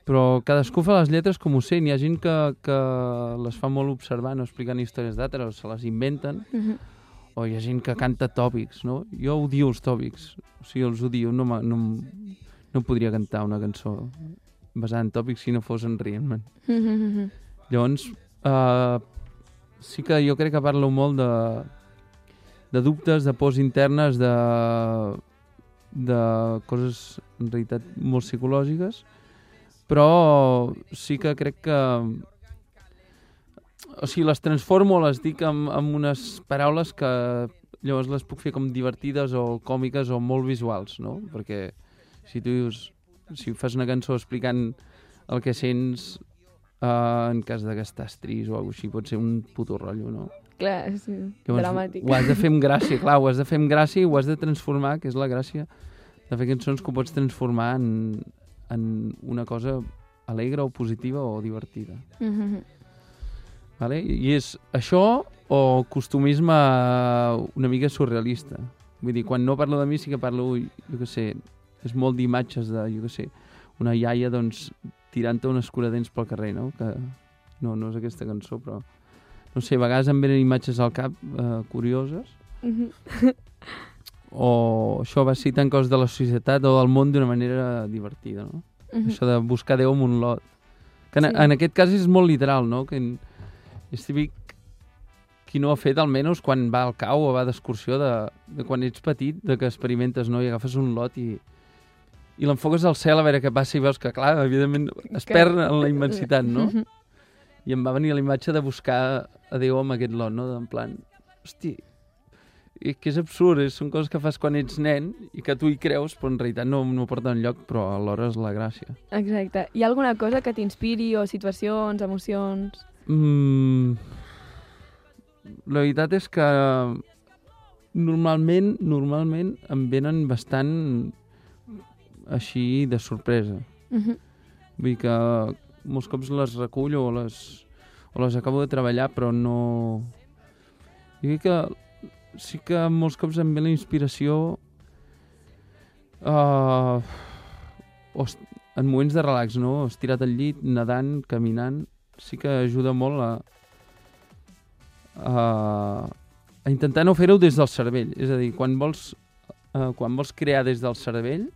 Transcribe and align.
Però 0.08 0.42
cadascú 0.42 0.82
fa 0.82 0.98
les 1.00 1.10
lletres 1.12 1.38
com 1.38 1.54
ho 1.54 1.60
sent. 1.62 1.86
Hi 1.86 1.92
ha 1.94 1.98
gent 2.00 2.16
que, 2.22 2.36
que 2.66 2.78
les 3.44 3.58
fa 3.58 3.70
molt 3.70 3.92
observant 3.92 4.40
o 4.40 4.46
explicant 4.46 4.80
històries 4.82 5.18
d'altres 5.18 5.46
o 5.46 5.52
se 5.52 5.68
les 5.68 5.84
inventen 5.84 6.42
Uh 6.52 6.60
-huh. 6.60 6.78
o 7.34 7.46
hi 7.46 7.56
ha 7.56 7.60
gent 7.60 7.80
que 7.82 7.94
canta 7.94 8.28
tòpics, 8.28 8.84
no? 8.84 9.04
Jo 9.12 9.36
odio 9.36 9.68
els 9.68 9.80
tòpics, 9.80 10.36
o 10.60 10.64
sigui, 10.64 10.84
els 10.84 11.02
odio, 11.02 11.32
no, 11.32 11.44
no, 11.62 11.76
no 12.74 12.82
podria 12.82 13.10
cantar 13.10 13.44
una 13.44 13.58
cançó 13.60 14.08
basada 14.74 15.02
en 15.02 15.10
tòpics 15.10 15.40
si 15.40 15.52
no 15.52 15.60
fos 15.60 15.84
en 15.84 15.98
rient-me'n. 15.98 16.42
Uh 16.68 16.74
-huh. 16.74 17.30
Llavors, 17.70 18.12
uh, 18.44 19.00
sí 19.80 20.02
que 20.02 20.20
jo 20.26 20.36
crec 20.36 20.52
que 20.52 20.60
parlo 20.60 20.90
molt 20.90 21.16
de, 21.16 21.62
de 22.72 22.80
dubtes, 22.82 23.24
de 23.24 23.32
pors 23.32 23.58
internes, 23.58 24.18
de, 24.18 24.32
de 25.92 26.60
coses 26.66 27.20
en 27.40 27.50
realitat 27.50 27.82
molt 27.96 28.24
psicològiques, 28.24 29.04
però 29.92 30.72
sí 30.96 31.18
que 31.20 31.34
crec 31.36 31.58
que 31.68 31.78
o 34.00 34.06
sigui, 34.08 34.24
les 34.24 34.40
transformo, 34.40 34.96
les 35.04 35.20
dic 35.20 35.42
amb, 35.44 35.68
amb 35.68 35.98
unes 35.98 36.40
paraules 36.48 36.94
que 36.96 37.10
llavors 37.84 38.08
les 38.08 38.24
puc 38.24 38.40
fer 38.40 38.54
com 38.56 38.70
divertides 38.72 39.34
o 39.36 39.60
còmiques 39.68 40.08
o 40.08 40.20
molt 40.22 40.48
visuals, 40.48 40.96
no? 41.04 41.18
Perquè 41.34 41.66
si 42.30 42.40
tu 42.40 42.48
dius, 42.48 42.86
si 43.36 43.52
fas 43.58 43.76
una 43.76 43.88
cançó 43.90 44.16
explicant 44.16 44.70
el 45.28 45.44
que 45.44 45.52
sents 45.52 46.14
uh, 46.80 47.28
en 47.28 47.44
cas 47.44 47.66
de 47.66 47.76
que 47.76 47.84
estàs 47.84 48.16
trist 48.22 48.48
o 48.48 48.56
alguna 48.56 48.78
així, 48.78 48.88
pot 48.88 49.12
ser 49.12 49.20
un 49.20 49.42
puto 49.54 49.76
rotllo, 49.76 50.08
no? 50.14 50.28
Clar, 50.62 50.88
sí. 50.96 51.18
Llavors, 51.44 51.66
Dramàtic. 51.66 52.08
Ho 52.08 52.16
has 52.16 52.28
de 52.30 52.38
fer 52.38 52.48
amb 52.54 52.64
gràcia, 52.64 53.00
clar, 53.02 53.20
ho 53.20 53.28
has 53.28 53.44
de 53.44 53.48
fer 53.48 53.60
amb 53.60 53.68
gràcia 53.68 54.06
i 54.06 54.08
ho 54.08 54.16
has 54.16 54.30
de 54.30 54.40
transformar, 54.40 54.96
que 55.02 55.12
és 55.12 55.18
la 55.18 55.28
gràcia 55.28 55.66
de 56.30 56.38
fer 56.38 56.54
cançons 56.54 56.80
que 56.80 56.88
ho 56.88 56.96
pots 56.96 57.12
transformar 57.12 57.74
en, 57.76 58.22
en 58.72 59.14
una 59.22 59.44
cosa 59.44 59.80
alegre 60.26 60.62
o 60.62 60.70
positiva 60.70 61.22
o 61.22 61.40
divertida. 61.42 61.94
Uh 62.20 62.26
-huh. 62.26 62.62
Vale? 63.78 64.00
I 64.00 64.34
és 64.34 64.58
això 64.72 65.24
o 65.48 65.84
costumisme 65.88 66.52
una 67.54 67.68
mica 67.68 67.88
surrealista. 67.88 68.56
Vull 69.00 69.12
dir, 69.12 69.24
quan 69.24 69.44
no 69.44 69.56
parlo 69.56 69.80
de 69.80 69.86
mi 69.86 69.98
sí 69.98 70.10
que 70.10 70.18
parlo, 70.18 70.56
jo 70.56 70.98
què 70.98 71.06
sé, 71.06 71.36
és 71.84 71.94
molt 71.94 72.16
d'imatges 72.16 72.68
de, 72.68 72.86
jo 72.94 73.02
què 73.02 73.08
sé, 73.08 73.28
una 73.80 73.94
iaia, 73.94 74.30
doncs, 74.30 74.70
tirant-te 75.10 75.48
unes 75.48 75.70
curadents 75.70 76.10
pel 76.10 76.26
carrer, 76.26 76.54
no? 76.54 76.72
Que 76.78 76.94
no, 77.60 77.76
no 77.76 77.90
és 77.90 77.96
aquesta 77.96 78.24
cançó, 78.24 78.58
però... 78.58 78.82
No 79.54 79.60
sé, 79.60 79.74
a 79.74 79.78
vegades 79.78 80.08
em 80.08 80.20
venen 80.20 80.40
imatges 80.40 80.80
al 80.80 80.92
cap 80.92 81.12
eh, 81.12 81.62
curioses 81.68 82.26
Uh 82.62 82.68
-huh. 82.78 83.34
O 84.34 85.00
això 85.02 85.24
va 85.26 85.34
citant 85.34 85.70
coses 85.70 85.90
de 85.90 85.98
la 85.98 86.06
societat 86.08 86.64
o 86.64 86.78
del 86.78 86.88
món 86.88 87.12
d'una 87.12 87.26
manera 87.26 87.86
divertida, 87.88 88.44
no? 88.44 88.62
Uh 88.92 88.98
-huh. 89.00 89.06
Això 89.08 89.26
de 89.26 89.36
buscar 89.38 89.76
Déu 89.78 89.92
amb 89.92 90.02
un 90.02 90.20
lot. 90.20 90.42
Que 91.12 91.18
en, 91.18 91.24
Sí. 91.26 91.32
en 91.36 91.52
aquest 91.52 91.72
cas 91.74 91.88
és 91.90 92.06
molt 92.08 92.26
literal, 92.28 92.68
no? 92.68 92.84
Que 92.86 92.96
en, 92.96 93.18
és 93.90 94.04
típic 94.06 94.32
qui 95.46 95.58
no 95.58 95.70
ha 95.70 95.76
fet, 95.76 95.98
almenys 95.98 96.40
quan 96.40 96.70
va 96.72 96.84
al 96.84 96.94
cau 96.96 97.20
o 97.20 97.32
va 97.32 97.44
d'excursió 97.44 97.98
de, 97.98 98.30
de 98.46 98.64
quan 98.64 98.82
ets 98.82 99.00
petit, 99.02 99.36
de 99.42 99.58
que 99.58 99.66
experimentes, 99.66 100.28
no? 100.30 100.42
I 100.42 100.46
agafes 100.48 100.76
un 100.76 100.94
lot 100.94 101.16
i, 101.18 101.38
i 102.38 102.46
l'enfoques 102.46 102.84
al 102.86 102.94
cel 102.96 103.18
a 103.18 103.22
veure 103.22 103.42
què 103.42 103.52
passa 103.52 103.76
i 103.76 103.80
veus 103.80 103.98
que, 103.98 104.12
clar, 104.12 104.38
evidentment 104.46 104.88
es 105.14 105.26
Que- 105.26 105.34
perd 105.34 105.58
en 105.58 105.80
la 105.80 105.88
immensitat, 105.88 106.44
no? 106.44 106.64
Uh 106.64 106.70
-huh. 106.70 106.84
I 107.66 107.72
em 107.74 107.84
va 107.86 107.92
venir 107.92 108.14
la 108.14 108.20
imatge 108.20 108.50
de 108.52 108.60
buscar 108.60 109.28
a 109.50 109.58
Déu 109.58 109.78
amb 109.78 109.92
aquest 109.92 110.12
lot, 110.12 110.32
no? 110.32 110.56
En 110.56 110.66
plan, 110.66 110.96
hosti, 111.44 111.76
i 112.82 112.94
que 112.98 113.10
és 113.12 113.18
absurd, 113.20 113.62
és, 113.62 113.76
són 113.78 113.90
coses 113.92 114.10
que 114.10 114.20
fas 114.22 114.38
quan 114.42 114.56
ets 114.58 114.78
nen 114.82 115.12
i 115.36 115.44
que 115.44 115.54
tu 115.58 115.70
hi 115.70 115.78
creus, 115.80 116.16
però 116.18 116.32
en 116.32 116.38
realitat 116.40 116.66
no, 116.66 116.82
no 116.84 117.06
porta 117.10 117.34
enlloc, 117.34 117.62
però 117.68 117.86
alhora 117.94 118.26
és 118.30 118.38
la 118.40 118.52
gràcia. 118.56 118.96
Exacte. 119.14 119.68
Hi 119.72 119.84
ha 119.84 119.90
alguna 119.90 120.14
cosa 120.18 120.42
que 120.42 120.54
t'inspiri 120.56 121.12
o 121.20 121.24
situacions, 121.30 122.02
emocions? 122.02 122.82
Mm, 123.06 123.94
la 125.66 125.84
veritat 125.84 126.16
és 126.18 126.28
que 126.32 126.46
normalment, 127.92 128.74
normalment 128.80 129.54
em 129.70 129.86
venen 129.92 130.24
bastant 130.30 130.72
així 132.32 132.86
de 132.86 132.98
sorpresa. 132.98 133.58
Uh 133.90 133.98
-huh. 134.00 134.16
Vull 134.78 134.90
dir 134.90 134.98
que 134.98 135.14
molts 135.84 136.08
cops 136.08 136.30
les 136.30 136.54
recullo 136.54 137.06
o 137.06 137.12
les, 137.12 137.66
o 138.14 138.22
les 138.22 138.36
acabo 138.36 138.60
de 138.60 138.66
treballar, 138.66 139.10
però 139.10 139.32
no... 139.32 140.02
Jo 141.22 141.28
dic 141.28 141.42
que 141.42 141.56
sí 142.38 142.58
que 142.64 142.88
molts 142.90 143.16
cops 143.20 143.38
em 143.38 143.54
ve 143.54 143.60
la 143.60 143.70
inspiració 143.72 144.58
uh, 146.24 147.00
o 148.14 148.24
est- 148.24 148.38
en 148.76 148.86
moments 148.88 149.12
de 149.14 149.22
relax, 149.22 149.56
no? 149.60 149.84
Estirat 149.86 150.22
al 150.24 150.32
llit, 150.38 150.62
nedant, 150.64 151.20
caminant, 151.28 151.82
sí 152.16 152.38
que 152.40 152.48
ajuda 152.64 152.94
molt 152.96 153.20
a, 153.20 153.30
a, 155.16 156.08
a 156.64 156.70
intentar 156.72 157.04
no 157.04 157.14
fer-ho 157.14 157.36
des 157.38 157.56
del 157.60 157.68
cervell. 157.68 158.14
És 158.16 158.30
a 158.32 158.38
dir, 158.40 158.52
quan 158.56 158.78
vols, 158.80 159.10
uh, 159.74 159.90
quan 159.98 160.16
vols 160.16 160.32
crear 160.32 160.64
des 160.64 160.80
del 160.80 160.96
cervell, 160.96 161.48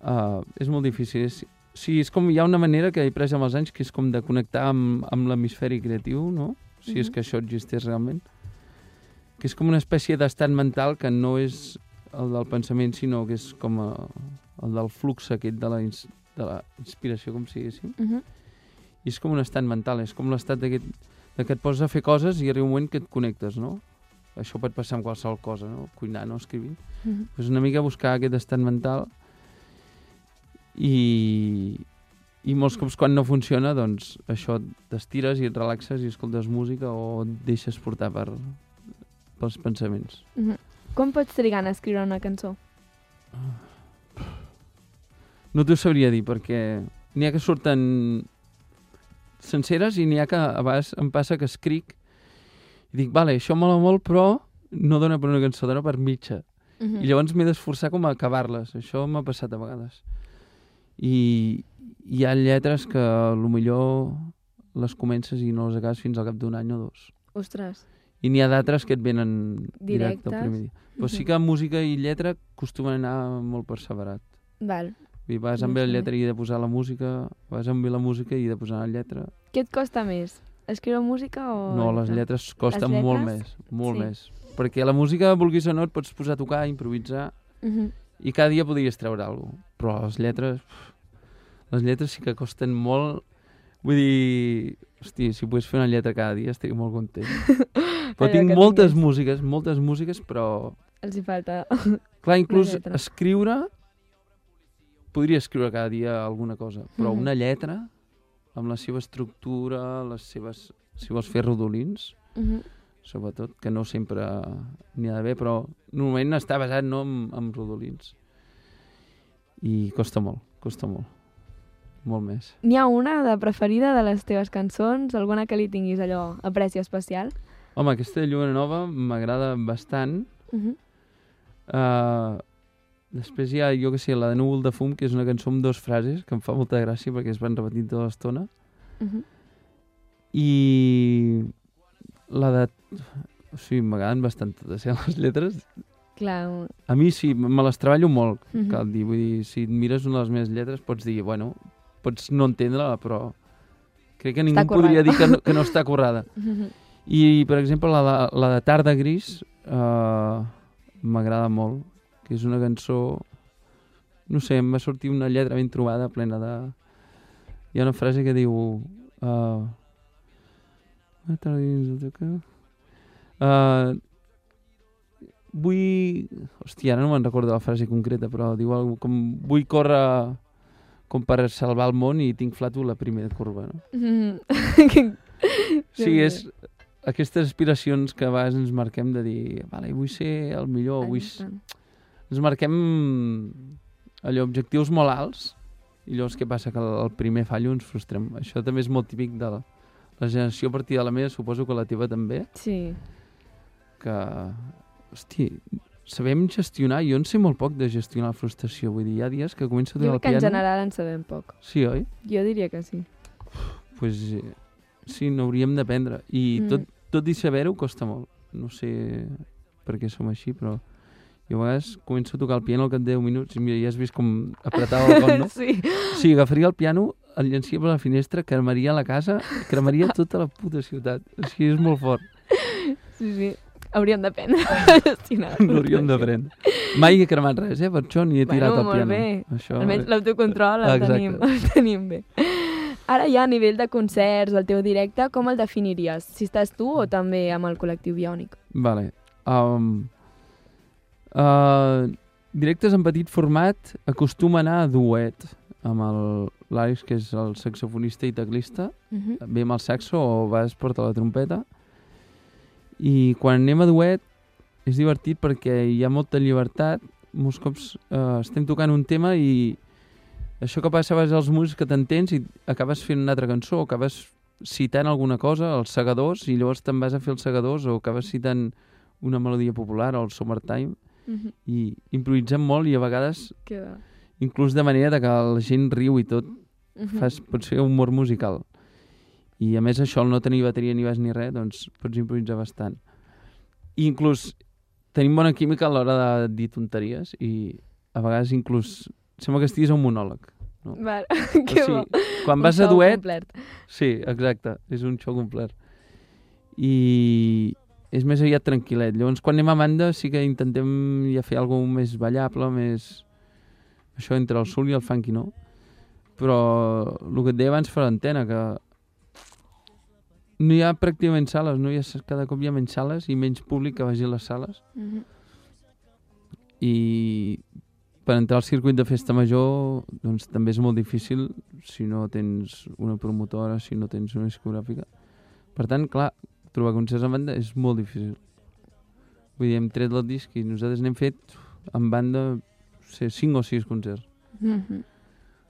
uh, 0.00 0.40
és 0.56 0.68
molt 0.72 0.88
difícil. 0.88 1.26
És, 1.28 1.42
sí, 1.76 1.98
és 2.00 2.10
com, 2.10 2.30
hi 2.32 2.38
ha 2.40 2.48
una 2.48 2.58
manera 2.60 2.90
que 2.94 3.04
he 3.04 3.12
pres 3.12 3.34
amb 3.36 3.44
els 3.44 3.54
anys 3.58 3.70
que 3.74 3.84
és 3.84 3.92
com 3.92 4.08
de 4.14 4.22
connectar 4.24 4.68
amb, 4.70 5.04
amb 5.12 5.28
l'hemisferi 5.28 5.82
creatiu, 5.84 6.30
no? 6.32 6.54
Si 6.80 6.96
és 6.98 7.08
Mhm. 7.08 7.12
que 7.14 7.20
això 7.20 7.38
existeix 7.42 7.84
realment. 7.84 8.22
Que 9.38 9.46
és 9.46 9.54
com 9.54 9.68
una 9.70 9.78
espècie 9.78 10.16
d'estat 10.18 10.50
mental 10.50 10.96
que 10.98 11.10
no 11.10 11.36
és 11.38 11.78
el 12.12 12.32
del 12.32 12.46
pensament, 12.50 12.94
sinó 12.96 13.24
que 13.26 13.36
és 13.38 13.52
com 13.60 13.78
a, 13.84 13.90
el 14.64 14.74
del 14.74 14.88
flux 14.90 15.30
aquest 15.30 15.60
de 15.60 15.68
la, 15.70 15.82
ins, 15.84 16.06
de 16.36 16.44
la 16.48 16.62
inspiració, 16.78 17.32
com 17.32 17.46
si 17.46 17.60
diguéssim. 17.60 17.94
Uh 17.98 18.06
-huh. 18.06 18.22
I 19.04 19.08
és 19.08 19.20
com 19.20 19.32
un 19.32 19.38
estat 19.38 19.64
mental, 19.64 20.00
és 20.00 20.14
com 20.14 20.30
l'estat 20.30 20.58
d'aquest 20.58 20.84
de 21.38 21.44
que 21.44 21.54
et 21.54 21.60
poses 21.62 21.82
a 21.82 21.88
fer 21.88 22.02
coses 22.02 22.40
i 22.42 22.50
arriba 22.50 22.66
un 22.66 22.72
moment 22.72 22.88
que 22.90 22.98
et 22.98 23.06
connectes, 23.08 23.56
no? 23.62 23.76
Això 24.38 24.58
pot 24.58 24.74
passar 24.74 24.96
amb 24.96 25.06
qualsevol 25.06 25.38
cosa, 25.38 25.68
no? 25.70 25.88
Cuinar, 25.94 26.26
no? 26.26 26.36
Escrivint. 26.36 26.76
Uh 27.04 27.10
-huh. 27.10 27.26
Pues 27.36 27.48
una 27.48 27.60
mica 27.60 27.80
buscar 27.80 28.14
aquest 28.14 28.34
estat 28.34 28.58
mental 28.58 29.06
i, 30.74 31.78
i 32.42 32.54
molts 32.54 32.76
cops 32.76 32.96
quan 32.96 33.14
no 33.14 33.24
funciona, 33.24 33.72
doncs 33.74 34.18
això 34.26 34.60
t'estires 34.88 35.38
i 35.38 35.46
et 35.46 35.56
relaxes 35.56 36.02
i 36.02 36.06
escoltes 36.06 36.48
música 36.48 36.90
o 36.90 37.22
et 37.22 37.28
deixes 37.46 37.78
portar 37.78 38.10
per, 38.10 38.32
pels 39.38 39.58
pensaments. 39.58 40.22
Uh 40.36 40.52
-huh. 40.52 40.58
Com 40.94 41.12
pots 41.12 41.34
trigar 41.34 41.64
a 41.66 41.70
escriure 41.70 42.02
una 42.02 42.20
cançó? 42.20 42.56
No 45.52 45.64
t'ho 45.64 45.76
sabria 45.76 46.10
dir 46.10 46.24
perquè 46.24 46.82
n'hi 47.14 47.26
ha 47.26 47.32
que 47.32 47.38
surten 47.38 48.24
senceres 49.38 49.98
i 49.98 50.06
n'hi 50.06 50.18
ha 50.18 50.26
que 50.26 50.36
a 50.36 50.62
vegades 50.62 50.94
em 50.98 51.10
passa 51.10 51.38
que 51.38 51.44
escric 51.44 51.94
i 52.92 52.96
dic, 52.96 53.10
vale, 53.12 53.36
això 53.36 53.54
mola 53.54 53.78
molt, 53.78 54.02
però 54.02 54.40
no 54.70 54.98
dona 54.98 55.18
per 55.18 55.28
una 55.28 55.40
cançó, 55.40 55.66
dona 55.66 55.82
per 55.82 55.98
mitja. 55.98 56.42
Uh 56.80 56.86
-huh. 56.86 57.02
I 57.02 57.06
llavors 57.06 57.34
m'he 57.34 57.44
d'esforçar 57.44 57.90
com 57.90 58.06
a 58.06 58.10
acabar-les. 58.10 58.74
Això 58.74 59.06
m'ha 59.06 59.22
passat 59.22 59.52
a 59.52 59.58
vegades. 59.58 60.02
I 60.96 61.64
hi 62.06 62.24
ha 62.24 62.34
lletres 62.34 62.86
que 62.86 63.34
millor 63.36 64.12
les 64.74 64.94
comences 64.94 65.40
i 65.40 65.52
no 65.52 65.68
les 65.68 65.76
acabes 65.76 66.00
fins 66.00 66.18
al 66.18 66.24
cap 66.24 66.36
d'un 66.36 66.54
any 66.54 66.72
o 66.72 66.78
dos. 66.78 67.12
Ostres. 67.34 67.86
I 68.22 68.30
n'hi 68.30 68.40
ha 68.42 68.48
d'altres 68.50 68.84
que 68.84 68.94
et 68.94 69.02
venen 69.02 69.68
directe 69.78 70.28
Directes. 70.28 70.32
el 70.32 70.40
primer 70.40 70.60
dia. 70.60 70.72
Però 70.98 71.08
sí 71.08 71.24
que 71.24 71.38
música 71.38 71.80
i 71.82 71.96
lletra 71.96 72.32
acostumen 72.34 73.04
a 73.04 73.12
anar 73.12 73.42
molt 73.42 73.66
per 73.68 73.78
separat. 73.78 74.20
Val. 74.60 74.94
Dir, 75.28 75.38
vas 75.38 75.62
amb 75.62 75.76
No 75.76 75.84
la 75.84 75.92
lletra 75.92 76.16
i 76.16 76.22
de 76.26 76.34
posar 76.34 76.58
la 76.58 76.66
música, 76.66 77.28
vas 77.50 77.68
amb 77.68 77.84
la 77.86 77.98
música 77.98 78.34
i 78.34 78.46
de 78.48 78.56
posar 78.56 78.80
la 78.80 78.86
lletra. 78.88 79.26
Què 79.52 79.60
et 79.60 79.70
costa 79.70 80.02
més? 80.04 80.40
Escriure 80.66 81.00
música 81.00 81.52
o... 81.54 81.76
No, 81.76 81.92
les 81.92 82.10
lletres 82.10 82.54
costen 82.54 82.90
Les 82.92 83.02
molt 83.04 83.20
lletres? 83.24 83.54
més, 83.56 83.70
molt 83.70 83.96
Sí. 83.98 84.04
més. 84.04 84.24
Perquè 84.58 84.84
la 84.84 84.92
música, 84.92 85.32
vulguis 85.34 85.66
o 85.68 85.72
no, 85.72 85.84
et 85.84 85.92
pots 85.92 86.12
posar 86.12 86.32
a 86.34 86.36
tocar, 86.36 86.66
improvisar, 86.68 87.32
Mhm. 87.62 87.90
i 88.20 88.32
cada 88.32 88.48
dia 88.48 88.64
podries 88.64 88.96
treure 88.98 89.22
alguna 89.22 89.50
cosa. 89.52 89.64
Però 89.78 90.02
les 90.04 90.18
lletres... 90.18 90.56
uf, 90.60 90.94
Les 91.70 91.82
lletres 91.82 92.10
sí 92.10 92.22
que 92.22 92.34
costen 92.34 92.72
molt... 92.74 93.22
Vull 93.84 93.94
dir... 93.96 94.76
Hosti, 95.00 95.32
si 95.32 95.46
pogués 95.46 95.66
fer 95.68 95.78
una 95.78 95.86
lletra 95.86 96.14
cada 96.14 96.34
dia 96.34 96.50
estaria 96.50 96.74
molt 96.74 96.92
content. 96.94 97.26
Però 98.18 98.30
tinc 98.32 98.50
moltes 98.54 98.92
tingués. 98.92 99.04
músiques, 99.04 99.42
moltes 99.42 99.78
músiques, 99.78 100.20
però... 100.20 100.72
Els 101.02 101.16
hi 101.16 101.22
falta... 101.22 101.64
Clar, 102.24 102.38
inclús 102.42 102.74
escriure... 102.92 103.60
Podria 105.12 105.38
escriure 105.40 105.70
cada 105.72 105.88
dia 105.88 106.18
alguna 106.24 106.56
cosa, 106.56 106.82
però 106.96 107.12
Mhm. 107.14 107.20
una 107.22 107.34
lletra, 107.34 107.88
amb 108.54 108.68
la 108.68 108.76
seva 108.76 108.98
estructura, 108.98 110.04
les 110.04 110.22
seves... 110.22 110.72
Si 110.98 111.12
vols 111.14 111.28
fer 111.30 111.44
rodolins, 111.46 112.14
Mhm. 112.34 112.60
sobretot, 113.02 113.54
que 113.60 113.70
no 113.70 113.84
sempre 113.84 114.26
n'hi 114.96 115.08
ha 115.08 115.14
d'haver, 115.14 115.36
però 115.38 115.64
normalment 115.92 116.34
està 116.34 116.58
basat 116.58 116.84
no 116.84 117.02
en, 117.02 117.30
en 117.32 117.52
rodolins. 117.54 118.14
I 119.62 119.90
costa 119.96 120.20
molt, 120.20 120.40
costa 120.60 120.86
molt. 120.86 121.06
Molt 122.04 122.22
més. 122.24 122.54
N'hi 122.62 122.76
ha 122.76 122.86
una 122.86 123.22
de 123.22 123.36
preferida 123.38 123.94
de 123.94 124.02
les 124.02 124.24
teves 124.24 124.50
cançons? 124.50 125.14
Alguna 125.14 125.46
que 125.46 125.56
li 125.56 125.68
tinguis 125.68 125.98
allò 126.00 126.36
apreci 126.42 126.78
especial? 126.78 127.32
Home, 127.74 127.92
aquesta 127.92 128.24
Lluna 128.26 128.52
Nova 128.52 128.86
m'agrada 128.86 129.54
bastant. 129.56 130.24
Mhm. 130.52 130.74
Uh, 131.68 132.38
després 133.12 133.52
hi 133.52 133.60
ha, 133.60 133.72
jo 133.76 133.90
que 133.92 133.98
sé, 134.00 134.14
la 134.16 134.30
de 134.30 134.36
Núvol 134.40 134.62
de 134.64 134.72
Fum, 134.72 134.94
que 134.96 135.04
és 135.06 135.12
una 135.14 135.24
cançó 135.28 135.50
amb 135.52 135.62
dues 135.64 135.78
frases, 135.80 136.24
que 136.24 136.34
em 136.34 136.40
fa 136.44 136.54
molta 136.56 136.80
gràcia 136.80 137.12
perquè 137.12 137.30
es 137.34 137.38
van 137.40 137.56
repetint 137.56 137.88
tota 137.90 138.06
l'estona. 138.08 138.46
Mhm. 139.00 139.22
I 140.32 141.44
la 142.30 142.50
de... 142.52 142.64
O 143.52 143.56
sigui, 143.56 143.80
m'agraden 143.80 144.20
bastant 144.20 144.52
totes, 144.58 144.84
eh, 144.86 144.92
les 145.06 145.16
lletres. 145.16 145.54
Clar, 146.18 146.66
A 146.90 146.94
mi 146.98 147.10
sí, 147.14 147.30
me 147.34 147.62
les 147.62 147.78
treballo 147.78 148.08
molt, 148.08 148.40
Mhm. 148.52 148.68
cal 148.70 148.90
dir. 148.92 149.04
Vull 149.06 149.16
dir, 149.16 149.44
si 149.44 149.62
et 149.62 149.70
mires 149.70 150.04
una 150.04 150.18
de 150.18 150.24
les 150.24 150.30
meves 150.30 150.48
lletres 150.50 150.80
pots 150.80 151.04
dir, 151.04 151.22
bueno, 151.22 151.54
pots 152.02 152.30
no 152.32 152.44
entendre-la, 152.44 152.98
però 152.98 153.32
crec 154.18 154.34
que 154.34 154.42
ningú 154.42 154.66
podria 154.66 155.02
dir 155.02 155.16
que 155.16 155.26
no, 155.28 155.38
que 155.40 155.54
no 155.54 155.62
està 155.62 155.84
currada. 155.84 156.24
Mhm. 156.36 156.68
I, 157.08 157.44
per 157.48 157.58
exemple, 157.58 157.88
la, 157.90 158.02
de- 158.04 158.38
la 158.38 158.50
de 158.54 158.60
Tarda 158.66 158.92
Gris 158.94 159.38
uh, 159.66 160.44
m'agrada 161.02 161.48
molt, 161.48 161.80
que 162.26 162.34
és 162.36 162.44
una 162.44 162.60
cançó... 162.60 163.18
No 164.28 164.42
sé, 164.44 164.58
em 164.60 164.68
va 164.74 164.80
sortir 164.82 165.08
una 165.08 165.30
lletra 165.32 165.56
ben 165.56 165.70
trobada, 165.72 166.10
plena 166.12 166.36
de... 166.42 166.52
Hi 167.72 167.80
ha 167.80 167.86
una 167.86 167.94
frase 167.96 168.24
que 168.26 168.34
diu... 168.36 168.52
Uh, 169.24 169.64
uh, 173.40 173.96
vull... 175.52 176.28
Hòstia, 176.64 176.94
ara 176.94 177.02
no 177.02 177.10
me'n 177.12 177.24
recordo 177.24 177.52
la 177.54 177.60
frase 177.64 177.88
concreta, 177.88 178.28
però 178.28 178.52
diu 178.58 178.72
alguna 178.76 179.00
com... 179.00 179.16
Vull 179.48 179.64
córrer 179.70 180.02
com 181.08 181.24
per 181.24 181.46
salvar 181.48 181.86
el 181.88 181.96
món 181.96 182.20
i 182.20 182.34
tinc 182.36 182.52
flato 182.56 182.84
la 182.84 182.98
primera 183.00 183.32
curva, 183.32 183.64
no? 183.70 183.80
Mhm. 183.96 185.16
Sí, 185.94 186.16
és 186.18 186.42
aquestes 187.06 187.46
aspiracions 187.46 188.14
que 188.14 188.24
a 188.26 188.30
vegades 188.30 188.54
ens 188.58 188.72
marquem 188.72 189.12
de 189.12 189.22
dir, 189.22 189.64
vale, 189.70 189.92
vull 189.92 190.08
ser 190.08 190.52
el 190.58 190.66
millor, 190.68 191.06
vull... 191.06 191.20
s-" 191.22 191.38
Tant. 191.44 191.60
Ens 192.30 192.40
marquem 192.44 192.74
allò, 194.22 194.42
objectius 194.44 194.90
molt 194.92 195.08
alts 195.12 195.54
i 196.08 196.16
llavors 196.16 196.36
què 196.36 196.46
passa? 196.48 196.72
Que 196.72 196.80
el, 196.80 197.10
primer 197.16 197.44
fallo 197.48 197.72
ens 197.72 197.84
frustrem. 197.84 198.30
Això 198.40 198.62
també 198.64 198.80
és 198.84 198.88
molt 198.92 199.08
típic 199.08 199.36
de 199.40 199.48
la, 199.54 199.62
la 200.20 200.28
generació 200.28 200.68
a 200.68 200.72
partir 200.72 200.98
de 200.98 201.04
la 201.04 201.12
meva, 201.14 201.28
suposo 201.32 201.64
que 201.68 201.76
la 201.76 201.84
teva 201.88 202.08
també, 202.08 202.42
Sí. 202.56 202.94
que, 204.02 204.14
hosti, 205.12 205.48
sabem 206.08 206.46
gestionar, 206.48 207.02
jo 207.04 207.16
en 207.16 207.24
sé 207.28 207.38
molt 207.40 207.58
poc 207.60 207.74
de 207.76 207.88
gestionar 207.92 208.30
la 208.32 208.36
frustració, 208.36 208.92
vull 208.92 209.04
dir, 209.04 209.18
hi 209.18 209.22
ha 209.22 209.28
dies 209.32 209.54
que 209.54 209.68
començo 209.68 209.98
a 209.98 210.00
Jo 210.00 210.06
tocar 210.06 210.14
el 210.14 210.20
crec 210.20 210.22
que 210.22 210.34
en 210.36 210.40
piano... 210.40 210.48
general 210.52 210.84
en 210.86 210.92
sabem 210.92 211.24
poc. 211.28 211.54
Sí, 211.60 211.84
oi? 211.86 212.06
Jo 212.28 212.44
diria 212.44 212.68
que 212.68 212.82
sí. 212.82 213.02
pues, 213.98 214.20
eh, 214.32 214.42
sí, 215.08 215.30
n'hauríem 215.30 215.74
d'aprendre. 215.76 216.22
I 216.30 216.60
Mm. 216.62 216.68
tot, 216.68 216.86
tot 217.10 217.28
i 217.28 217.34
saber-ho 217.34 217.74
costa 217.74 218.06
molt. 218.06 218.28
No 218.52 218.68
sé 218.72 219.26
per 219.84 219.98
què 219.98 220.08
som 220.08 220.28
així, 220.28 220.52
però 220.52 220.78
jo 221.48 221.56
a 221.62 221.64
vegades 221.64 221.98
començo 222.04 222.36
a 222.36 222.38
tocar 222.40 222.56
el 222.58 222.62
piano 222.64 222.84
al 222.84 222.90
cap 222.90 223.00
de 223.00 223.12
10 223.16 223.22
minuts 223.24 223.56
i 223.56 223.60
mira, 223.60 223.78
ja 223.80 223.88
has 223.88 223.96
vist 223.96 224.12
com 224.12 224.52
apretava 224.64 225.08
el 225.14 225.22
got, 225.22 225.38
no? 225.38 225.48
sí. 225.52 225.80
Sí, 226.20 226.32
agafaria 226.34 226.66
el 226.68 226.74
piano, 226.74 227.14
el 227.36 227.48
llencia 227.50 227.78
per 227.80 227.88
la 227.88 227.98
finestra, 227.98 228.42
cremaria 228.42 228.92
la 228.92 229.04
casa, 229.04 229.38
cremaria 229.70 230.08
tota 230.08 230.38
la 230.44 230.46
puta 230.48 230.82
ciutat. 230.82 231.22
O 231.38 231.46
sigui, 231.48 231.72
és 231.74 231.80
molt 231.80 232.00
fort. 232.00 232.20
sí, 233.18 233.32
sí. 233.34 233.54
Hauríem 233.96 234.20
d'aprendre 234.20 234.60
a 234.68 234.98
gestionar. 235.00 235.54
L'hauríem 235.64 236.04
d'aprendre. 236.06 236.52
Mai 237.00 237.22
he 237.22 237.26
cremat 237.26 237.56
res, 237.56 237.80
eh? 237.80 237.88
Per 237.88 238.02
això 238.02 238.26
ni 238.28 238.42
he 238.42 238.44
tirat 238.44 238.68
Bueno, 238.74 238.80
el 238.80 238.84
molt 238.84 238.98
piano. 238.98 239.08
bé. 239.08 239.44
Això... 239.56 239.78
Almenys 239.80 240.08
l'autocontrol 240.12 240.84
el 240.84 240.90
Exacte. 240.98 241.14
tenim, 241.14 241.38
el 241.40 241.62
tenim 241.72 242.08
bé. 242.10 242.18
Ara 243.08 243.24
ja 243.32 243.42
a 243.44 243.48
nivell 243.48 243.78
de 243.78 243.86
concerts, 243.88 244.52
el 244.52 244.66
teu 244.68 244.82
directe, 244.84 245.30
com 245.32 245.48
el 245.48 245.56
definiries? 245.56 246.26
Si 246.36 246.44
estàs 246.44 246.74
tu 246.76 246.90
o 247.00 247.06
també 247.08 247.46
amb 247.54 247.64
el 247.70 247.78
col·lectiu 247.80 248.12
biònic? 248.18 248.56
Vale. 248.74 249.12
Um, 249.48 250.08
uh, 251.34 252.04
directes 252.52 252.92
en 252.92 253.02
petit 253.06 253.30
format 253.32 253.94
acostuma 254.08 254.60
a 254.60 254.64
anar 254.66 254.76
a 254.82 254.88
duet 254.92 255.48
amb 255.88 256.02
el- 256.04 256.48
l'Àlex, 256.70 257.02
que 257.06 257.14
és 257.16 257.32
el 257.32 257.54
saxofonista 257.56 258.26
i 258.26 258.32
teclista, 258.32 258.90
Uh 259.10 259.18
-huh. 259.18 259.38
ve 259.46 259.62
amb 259.62 259.72
el 259.72 259.80
saxo 259.80 260.18
o 260.20 260.48
va 260.50 260.64
es 260.64 260.74
porta 260.74 261.00
la 261.02 261.14
trompeta. 261.14 261.64
I 263.00 263.34
quan 263.40 263.54
anem 263.62 263.80
a 263.80 263.86
duet 263.86 264.20
és 264.84 264.96
divertit 264.98 265.38
perquè 265.40 265.88
hi 265.88 266.04
ha 266.04 266.08
molta 266.10 266.38
llibertat. 266.38 267.00
Molts 267.32 267.58
cops 267.58 267.96
eh, 268.10 268.40
estem 268.40 268.66
tocant 268.66 268.90
un 268.90 269.04
tema 269.04 269.34
i 269.36 269.76
això 270.60 270.82
que 270.82 270.90
passa 270.90 271.14
a 271.14 271.16
vegades 271.18 271.32
als 271.36 271.50
músics 271.50 271.76
que 271.78 271.86
t'entens 271.86 272.32
i 272.32 272.42
acabes 272.66 273.04
fent 273.06 273.20
una 273.22 273.32
altra 273.32 273.46
cançó, 273.46 273.78
o 273.80 273.86
acabes 273.86 274.26
citant 274.64 275.06
alguna 275.06 275.38
cosa, 275.38 275.76
els 275.78 275.90
segadors, 275.94 276.48
i 276.48 276.56
llavors 276.56 276.82
te'n 276.82 276.98
vas 277.00 277.14
a 277.14 277.20
fer 277.20 277.32
els 277.36 277.42
segadors 277.42 277.86
o 277.86 277.94
acabes 278.00 278.26
citant 278.26 278.72
una 279.22 279.38
melodia 279.38 279.72
popular 279.72 280.14
o 280.16 280.22
el 280.24 280.30
Summertime 280.30 280.94
Uh 281.28 281.34
-huh. 281.34 281.52
i 281.66 281.94
improvisem 282.10 282.58
molt 282.60 282.86
i 282.88 282.94
a 282.94 282.98
vegades 282.98 283.52
Que 283.66 283.80
va. 283.80 283.98
inclús 284.40 284.72
de 284.72 284.82
manera 284.82 285.10
de 285.10 285.20
que 285.20 285.26
la 285.26 285.60
gent 285.60 285.92
riu 285.92 286.18
i 286.18 286.24
tot 286.24 286.44
Uh 286.44 287.02
-huh. 287.04 287.18
fas, 287.20 287.40
pots 287.40 287.68
fer 287.68 287.80
humor 287.80 288.10
musical. 288.10 288.62
I 289.58 289.76
a 289.76 289.80
més 289.82 290.00
això, 290.00 290.22
el 290.22 290.30
no 290.30 290.40
tenir 290.40 290.62
bateria 290.62 290.94
ni 290.94 291.04
baix 291.04 291.18
ni 291.18 291.32
res, 291.32 291.52
doncs 291.52 291.90
pots 292.00 292.16
improvisar 292.16 292.56
bastant. 292.56 292.96
I 293.96 294.06
inclús 294.06 294.56
tenim 295.12 295.36
bona 295.36 295.52
química 295.52 295.86
a 295.86 295.90
l'hora 295.90 296.46
de 296.48 296.54
dir 296.54 296.70
tonteries 296.70 297.36
i 297.40 297.78
a 298.14 298.20
vegades 298.22 298.50
inclús 298.52 299.10
sembla 299.36 299.60
que 299.60 299.66
estiguis 299.66 299.90
a 299.90 299.94
un 299.94 300.02
monòleg. 300.02 300.40
Val. 300.84 301.26
O 301.30 301.64
que 301.68 301.82
sigui, 301.82 301.92
bo. 301.92 302.04
quan 302.44 302.58
Un 302.58 302.62
vas 302.62 302.80
a 302.80 302.86
duet, 302.86 303.18
Complet. 303.18 303.44
sí, 303.86 304.20
exacte, 304.26 304.76
és 304.90 305.02
un 305.02 305.18
show 305.18 305.34
complet. 305.34 305.74
I 306.78 307.74
és 308.14 308.24
més 308.24 308.40
aviat 308.40 308.64
tranquil·let. 308.64 309.16
Llavors, 309.18 309.42
quan 309.44 309.56
anem 309.58 309.68
a 309.68 309.76
banda 309.76 310.12
sí 310.16 310.30
que 310.32 310.42
intentem 310.44 311.28
ja 311.34 311.42
fer 311.44 311.58
alguna 311.60 312.00
més 312.00 312.16
ballable, 312.20 312.70
més... 312.72 313.24
Això 314.18 314.34
entre 314.34 314.58
el 314.58 314.66
soul 314.66 314.88
i 314.90 314.96
el 314.96 315.04
funky, 315.04 315.30
no? 315.30 315.52
Però 316.38 316.56
el 317.22 317.42
que 317.44 317.52
et 317.52 317.58
deia 317.58 317.70
abans 317.70 317.90
fa 317.90 318.02
l'antena, 318.02 318.46
que 318.48 318.62
no 320.58 320.74
hi 320.74 320.80
ha 320.82 320.94
pràcticament 320.98 321.46
sales, 321.50 321.78
no? 321.78 321.92
Hi 321.92 322.00
ha, 322.00 322.22
cada 322.26 322.46
cop 322.50 322.62
hi 322.62 322.70
ha 322.70 322.74
menys 322.74 322.96
sales 322.96 323.28
i 323.30 323.36
menys 323.38 323.62
públic 323.62 323.98
que 323.98 324.06
vagi 324.06 324.26
a 324.26 324.32
les 324.32 324.42
sales. 324.42 324.82
Uh 324.96 325.02
-huh. 325.02 325.22
I 326.80 327.58
per 328.28 328.36
entrar 328.36 328.58
al 328.60 328.66
circuit 328.66 328.92
de 328.92 329.06
festa 329.08 329.32
major 329.32 330.02
doncs 330.20 330.50
també 330.52 330.74
és 330.74 330.78
molt 330.84 330.98
difícil 331.00 331.46
si 331.88 332.04
no 332.04 332.26
tens 332.28 332.82
una 332.98 333.14
promotora, 333.16 333.78
si 333.80 333.96
no 333.96 334.04
tens 334.12 334.34
una 334.36 334.50
discogràfica. 334.50 335.06
Per 335.72 335.86
tant, 335.88 336.04
clar, 336.12 336.34
trobar 336.76 336.92
concerts 336.92 337.24
en 337.24 337.32
banda 337.32 337.54
és 337.56 337.70
molt 337.72 338.02
difícil. 338.02 338.34
Vull 339.56 339.70
dir, 339.70 339.78
hem 339.80 339.88
tret 339.94 340.12
el 340.12 340.26
disc 340.28 340.60
i 340.60 340.66
nosaltres 340.66 341.00
n'hem 341.00 341.16
fet 341.16 341.56
en 341.96 342.10
banda 342.12 342.42
no 342.58 343.14
sé, 343.14 343.30
5 343.32 343.62
o 343.62 343.64
6 343.64 343.88
concerts. 343.88 344.28
Uh 344.60 344.76
-huh. 344.76 345.02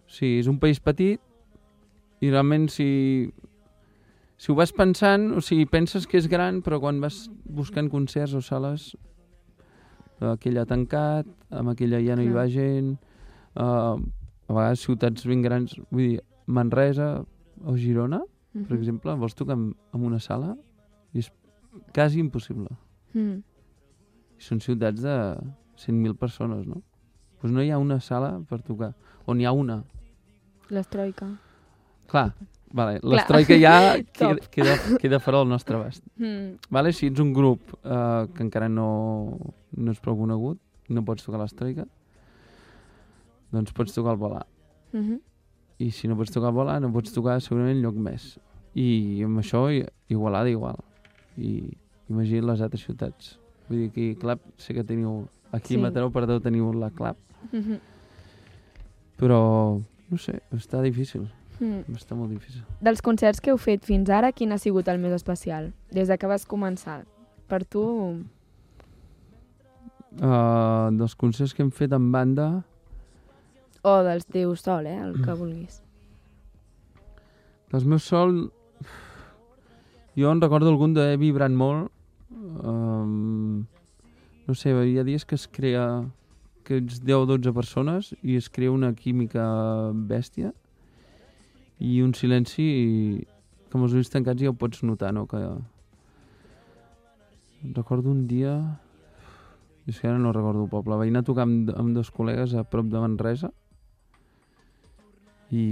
Sí, 0.08 0.38
és 0.40 0.48
un 0.48 0.58
país 0.58 0.80
petit 0.80 1.20
i 2.20 2.30
realment 2.30 2.68
si, 2.68 3.30
si 4.36 4.50
ho 4.50 4.54
vas 4.56 4.72
pensant, 4.72 5.30
o 5.36 5.40
sigui, 5.40 5.64
penses 5.66 6.06
que 6.06 6.18
és 6.18 6.26
gran, 6.26 6.62
però 6.62 6.80
quan 6.80 7.00
vas 7.00 7.30
buscant 7.44 7.88
concerts 7.88 8.34
o 8.34 8.40
sales, 8.40 8.96
aquella 10.26 10.62
ha 10.62 10.66
tancat, 10.66 11.26
amb 11.50 11.68
aquella 11.70 12.00
ja 12.02 12.16
no 12.16 12.22
hi 12.22 12.28
va 12.34 12.46
gent, 12.48 12.96
uh, 13.56 13.96
a 14.48 14.52
vegades 14.52 14.80
ciutats 14.80 15.26
ben 15.26 15.42
grans, 15.42 15.76
vull 15.90 16.08
dir, 16.14 16.20
Manresa 16.46 17.24
o 17.64 17.76
Girona, 17.76 18.18
per 18.52 18.62
Mhm. 18.72 18.78
exemple, 18.78 19.14
vols 19.14 19.34
tocar 19.34 19.54
en, 19.56 19.74
en 19.94 20.04
una 20.04 20.18
sala 20.18 20.56
i 21.14 21.18
és 21.18 21.30
quasi 21.94 22.18
impossible. 22.18 22.68
Mm. 23.14 23.42
I 24.38 24.42
són 24.42 24.60
ciutats 24.60 25.02
de 25.02 25.14
100.000 25.76 26.14
persones, 26.16 26.66
no? 26.66 26.82
Doncs 27.42 27.54
no 27.54 27.62
hi 27.62 27.70
ha 27.70 27.78
una 27.78 28.00
sala 28.00 28.40
per 28.48 28.62
tocar. 28.62 28.94
O 29.26 29.34
n'hi 29.34 29.44
ha 29.46 29.52
una. 29.52 29.84
L'estroika. 30.70 31.28
Clar, 32.08 32.32
vale, 32.72 33.00
Clar. 33.00 33.12
l'estroika 33.14 33.56
ja 33.58 33.74
queda, 34.12 34.34
Top. 34.36 34.48
queda, 34.50 34.74
queda 35.00 35.20
fora 35.20 35.38
del 35.38 35.48
nostre 35.48 35.76
abast. 35.76 36.02
Mm. 36.18 36.56
Vale? 36.70 36.92
Si 36.92 37.06
ets 37.06 37.20
un 37.20 37.32
grup 37.32 37.60
eh, 37.84 38.26
que 38.34 38.42
encara 38.42 38.68
no, 38.68 39.38
no 39.76 39.90
és 39.92 40.00
prou 40.00 40.16
conegut, 40.18 40.58
no 40.88 41.04
pots 41.04 41.22
tocar 41.24 41.38
l'estroika, 41.40 41.86
doncs 43.52 43.72
pots 43.72 43.94
tocar 43.94 44.12
el 44.16 44.18
volar. 44.20 44.46
Mhm. 44.92 45.20
I 45.78 45.90
si 45.94 46.08
no 46.08 46.16
pots 46.18 46.32
tocar 46.34 46.48
el 46.50 46.54
volar, 46.56 46.80
no 46.82 46.90
pots 46.92 47.12
tocar 47.14 47.40
segurament 47.40 47.78
lloc 47.80 47.94
més. 47.94 48.38
I 48.74 49.22
amb 49.24 49.38
això, 49.38 49.68
Igualada 50.08 50.48
igual. 50.50 50.76
I 51.36 51.76
imagina't 52.08 52.46
les 52.48 52.60
altres 52.64 52.82
ciutats. 52.82 53.38
Vull 53.68 53.78
dir, 53.84 53.90
aquí 53.90 54.06
Clap 54.16 54.40
sé 54.56 54.74
que 54.74 54.82
teniu... 54.84 55.28
Aquí 55.52 55.74
Sí. 55.74 55.78
a 55.78 55.82
Mataró, 55.82 56.10
perdó, 56.10 56.40
teniu 56.40 56.72
la 56.72 56.90
Clap. 56.90 57.16
Mhm. 57.52 57.78
Però, 59.18 59.80
no 60.10 60.18
sé, 60.18 60.40
està 60.52 60.80
difícil. 60.82 61.28
Mm. 61.60 61.82
Està 61.96 62.14
molt 62.14 62.30
difícil. 62.30 62.62
Dels 62.80 63.00
concerts 63.02 63.40
que 63.42 63.50
heu 63.50 63.58
fet 63.58 63.84
fins 63.84 64.08
ara, 64.10 64.30
quin 64.32 64.52
ha 64.52 64.58
sigut 64.58 64.86
el 64.88 64.98
més 65.02 65.12
especial? 65.16 65.72
Des 65.90 66.08
de 66.08 66.16
que 66.18 66.26
vas 66.30 66.46
començar. 66.46 67.00
Per 67.48 67.64
tu... 67.64 67.82
Uh, 70.18 70.88
dels 70.96 71.14
concerts 71.14 71.52
que 71.54 71.62
hem 71.62 71.70
fet 71.70 71.92
en 71.92 72.10
banda, 72.12 72.64
O 73.86 74.02
dels 74.02 74.24
teus 74.26 74.60
sol, 74.66 74.86
eh? 74.90 74.96
El 74.98 75.14
Mm. 75.18 75.24
que 75.24 75.32
vulguis. 75.34 75.82
dels 77.70 77.84
meus 77.84 78.02
sol... 78.04 78.50
Jo 80.16 80.32
en 80.32 80.40
recordo 80.40 80.68
algun 80.68 80.94
d'haver 80.94 81.16
vibrat 81.18 81.50
molt. 81.52 81.92
Um, 82.32 83.66
no 84.48 84.54
sé, 84.54 84.70
hi 84.72 84.98
ha 84.98 85.04
dies 85.04 85.24
que 85.24 85.36
es 85.36 85.46
crea 85.46 86.04
que 86.64 86.78
ets 86.78 86.98
10 87.04 87.14
o 87.22 87.26
12 87.26 87.52
persones 87.52 88.14
i 88.22 88.36
es 88.36 88.48
crea 88.50 88.72
una 88.72 88.92
química 88.94 89.92
bèstia 89.94 90.52
i 91.78 92.00
un 92.02 92.14
silenci 92.14 92.66
que 93.68 93.76
amb 93.76 93.86
els 93.86 93.94
ulls 93.98 94.10
tancats 94.12 94.42
ja 94.42 94.50
ho 94.50 94.56
pots 94.58 94.82
notar, 94.86 95.12
no? 95.14 95.26
Que... 95.30 95.42
Recordo 97.74 98.10
un 98.10 98.26
dia... 98.30 98.58
És 99.88 100.02
que 100.02 100.08
ara 100.10 100.18
no 100.20 100.34
recordo 100.36 100.66
el 100.66 100.68
poble. 100.68 100.98
Vaig 101.00 101.08
anar 101.08 101.22
a 101.24 101.26
tocar 101.30 101.46
amb, 101.46 101.70
amb 101.72 101.94
dos 101.96 102.10
col·legues 102.12 102.52
a 102.52 102.66
prop 102.68 102.90
de 102.92 103.00
Manresa 103.00 103.48
i 105.48 105.62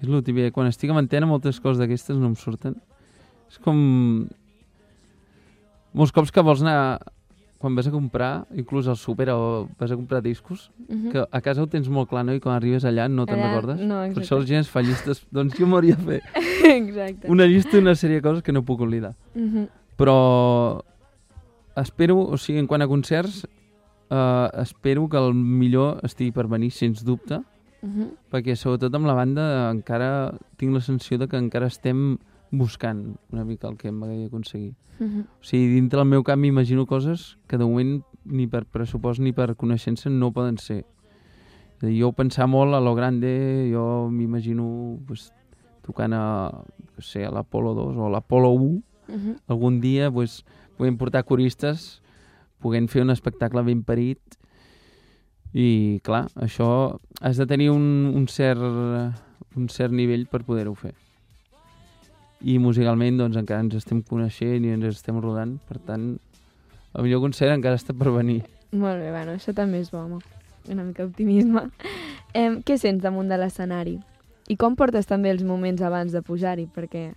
és 0.00 0.08
el 0.08 0.22
típic, 0.24 0.52
quan 0.54 0.70
estic 0.70 0.92
amb 0.92 1.02
antena 1.02 1.28
moltes 1.28 1.58
coses 1.60 1.80
d'aquestes 1.82 2.16
no 2.16 2.30
em 2.30 2.36
surten. 2.38 2.78
És 3.50 3.58
com... 3.60 3.78
Molts 5.98 6.12
cops 6.14 6.32
que 6.32 6.44
vols 6.44 6.62
anar 6.62 6.78
quan 7.58 7.74
vas 7.74 7.86
a 7.88 7.90
comprar, 7.90 8.46
inclús 8.54 8.86
al 8.86 8.96
súper 8.96 9.30
o 9.30 9.68
vas 9.78 9.90
a 9.90 9.96
comprar 9.96 10.22
discos, 10.22 10.70
Mhm. 10.88 11.10
que 11.10 11.24
a 11.30 11.40
casa 11.40 11.60
ho 11.62 11.66
tens 11.66 11.88
molt 11.88 12.08
clar, 12.08 12.24
no? 12.24 12.32
I 12.32 12.38
quan 12.40 12.54
arribes 12.54 12.84
allà 12.84 13.08
no 13.10 13.26
te'n 13.26 13.42
recordes? 13.42 13.80
no, 13.80 13.96
Per 14.00 14.06
exacte. 14.10 14.20
això 14.24 14.38
la 14.38 14.46
gent 14.46 14.60
es 14.60 14.70
fa 14.70 14.80
llistes. 14.80 15.26
doncs 15.32 15.58
jo 15.58 15.66
m'hauria 15.66 15.96
de 15.96 16.02
fer 16.04 16.22
Exacte. 16.78 17.28
una 17.28 17.46
llista 17.46 17.76
d'una 17.76 17.94
sèrie 17.96 18.16
de 18.16 18.22
coses 18.22 18.42
que 18.42 18.52
no 18.52 18.62
puc 18.62 18.80
oblidar. 18.80 19.14
Mhm. 19.34 19.68
Però 19.98 20.82
espero, 21.76 22.18
o 22.18 22.36
sigui, 22.38 22.58
en 22.60 22.66
quant 22.66 22.82
a 22.82 22.86
concerts, 22.88 23.46
eh, 24.10 24.48
espero 24.62 25.08
que 25.08 25.16
el 25.18 25.34
millor 25.34 26.00
estigui 26.04 26.32
per 26.32 26.46
venir, 26.48 26.70
sens 26.70 27.04
dubte, 27.04 27.40
Mhm. 27.82 28.10
perquè 28.30 28.56
sobretot 28.56 28.94
amb 28.94 29.06
la 29.06 29.14
banda 29.14 29.70
encara 29.70 30.34
tinc 30.56 30.72
la 30.74 30.80
sensació 30.80 31.18
de 31.18 31.28
que 31.28 31.36
encara 31.36 31.66
estem 31.66 32.18
buscant 32.50 33.16
una 33.32 33.44
mica 33.44 33.68
el 33.68 33.76
que 33.76 33.88
hem 33.88 34.00
d'aconseguir. 34.00 34.74
Mhm. 35.00 35.20
O 35.40 35.44
sigui, 35.44 35.68
dintre 35.74 35.98
del 36.00 36.08
meu 36.08 36.22
cap 36.24 36.38
m'imagino 36.38 36.86
coses 36.86 37.36
que 37.46 37.58
de 37.58 37.64
moment 37.64 38.02
ni 38.24 38.46
per 38.46 38.64
pressupost 38.66 39.20
ni 39.20 39.32
per 39.32 39.54
coneixença 39.56 40.10
no 40.10 40.32
poden 40.32 40.58
ser. 40.58 40.84
Jo 41.80 42.10
pensar 42.12 42.48
molt 42.48 42.74
a 42.74 42.80
lo 42.80 42.94
grande, 42.94 43.70
jo 43.72 44.08
m'imagino 44.10 44.98
pues, 45.06 45.32
tocant 45.82 46.12
a, 46.12 46.50
no 46.50 47.00
sé, 47.02 47.24
a 47.24 47.30
l'Apolo 47.30 47.74
2 47.74 47.96
o 47.96 48.06
a 48.06 48.10
l'Apolo 48.10 48.50
1, 48.50 48.82
Mhm. 49.08 49.36
algun 49.48 49.80
dia 49.80 50.10
pues, 50.10 50.44
podem 50.76 50.96
portar 50.98 51.24
coristes, 51.24 52.02
puguem 52.60 52.88
fer 52.88 53.02
un 53.02 53.10
espectacle 53.10 53.62
ben 53.62 53.82
parit 53.84 54.18
i, 55.54 56.00
clar, 56.04 56.26
això 56.36 56.98
has 57.22 57.36
de 57.38 57.46
tenir 57.46 57.70
un, 57.70 58.12
un, 58.14 58.26
cert, 58.28 58.58
un 59.56 59.68
cert 59.68 59.92
nivell 59.92 60.26
per 60.26 60.42
poder-ho 60.44 60.74
fer. 60.74 60.94
I 62.46 62.58
musicalment, 62.62 63.18
doncs, 63.18 63.36
encara 63.40 63.64
ens 63.64 63.74
estem 63.80 64.02
coneixent 64.06 64.64
i 64.64 64.74
ens 64.76 64.86
estem 64.92 65.18
rodant, 65.18 65.56
per 65.66 65.80
tant, 65.82 66.12
el 66.94 67.04
millor 67.04 67.22
concert 67.24 67.52
encara 67.54 67.78
està 67.78 67.94
per 67.96 68.12
venir. 68.14 68.42
Molt 68.72 69.00
bé, 69.00 69.10
bueno, 69.10 69.34
això 69.38 69.54
també 69.56 69.80
és 69.82 69.90
bo, 69.90 70.04
home. 70.04 70.20
Una 70.68 70.84
mica 70.84 71.04
d'optimisme. 71.04 71.64
Em, 72.36 72.60
què 72.62 72.76
sents 72.78 73.02
damunt 73.02 73.30
de 73.30 73.38
l'escenari? 73.40 73.96
I 74.48 74.56
com 74.60 74.76
portes 74.76 75.08
també 75.08 75.32
els 75.32 75.44
moments 75.44 75.82
abans 75.84 76.12
de 76.12 76.22
pujar-hi? 76.24 76.68
Perquè... 76.72 77.10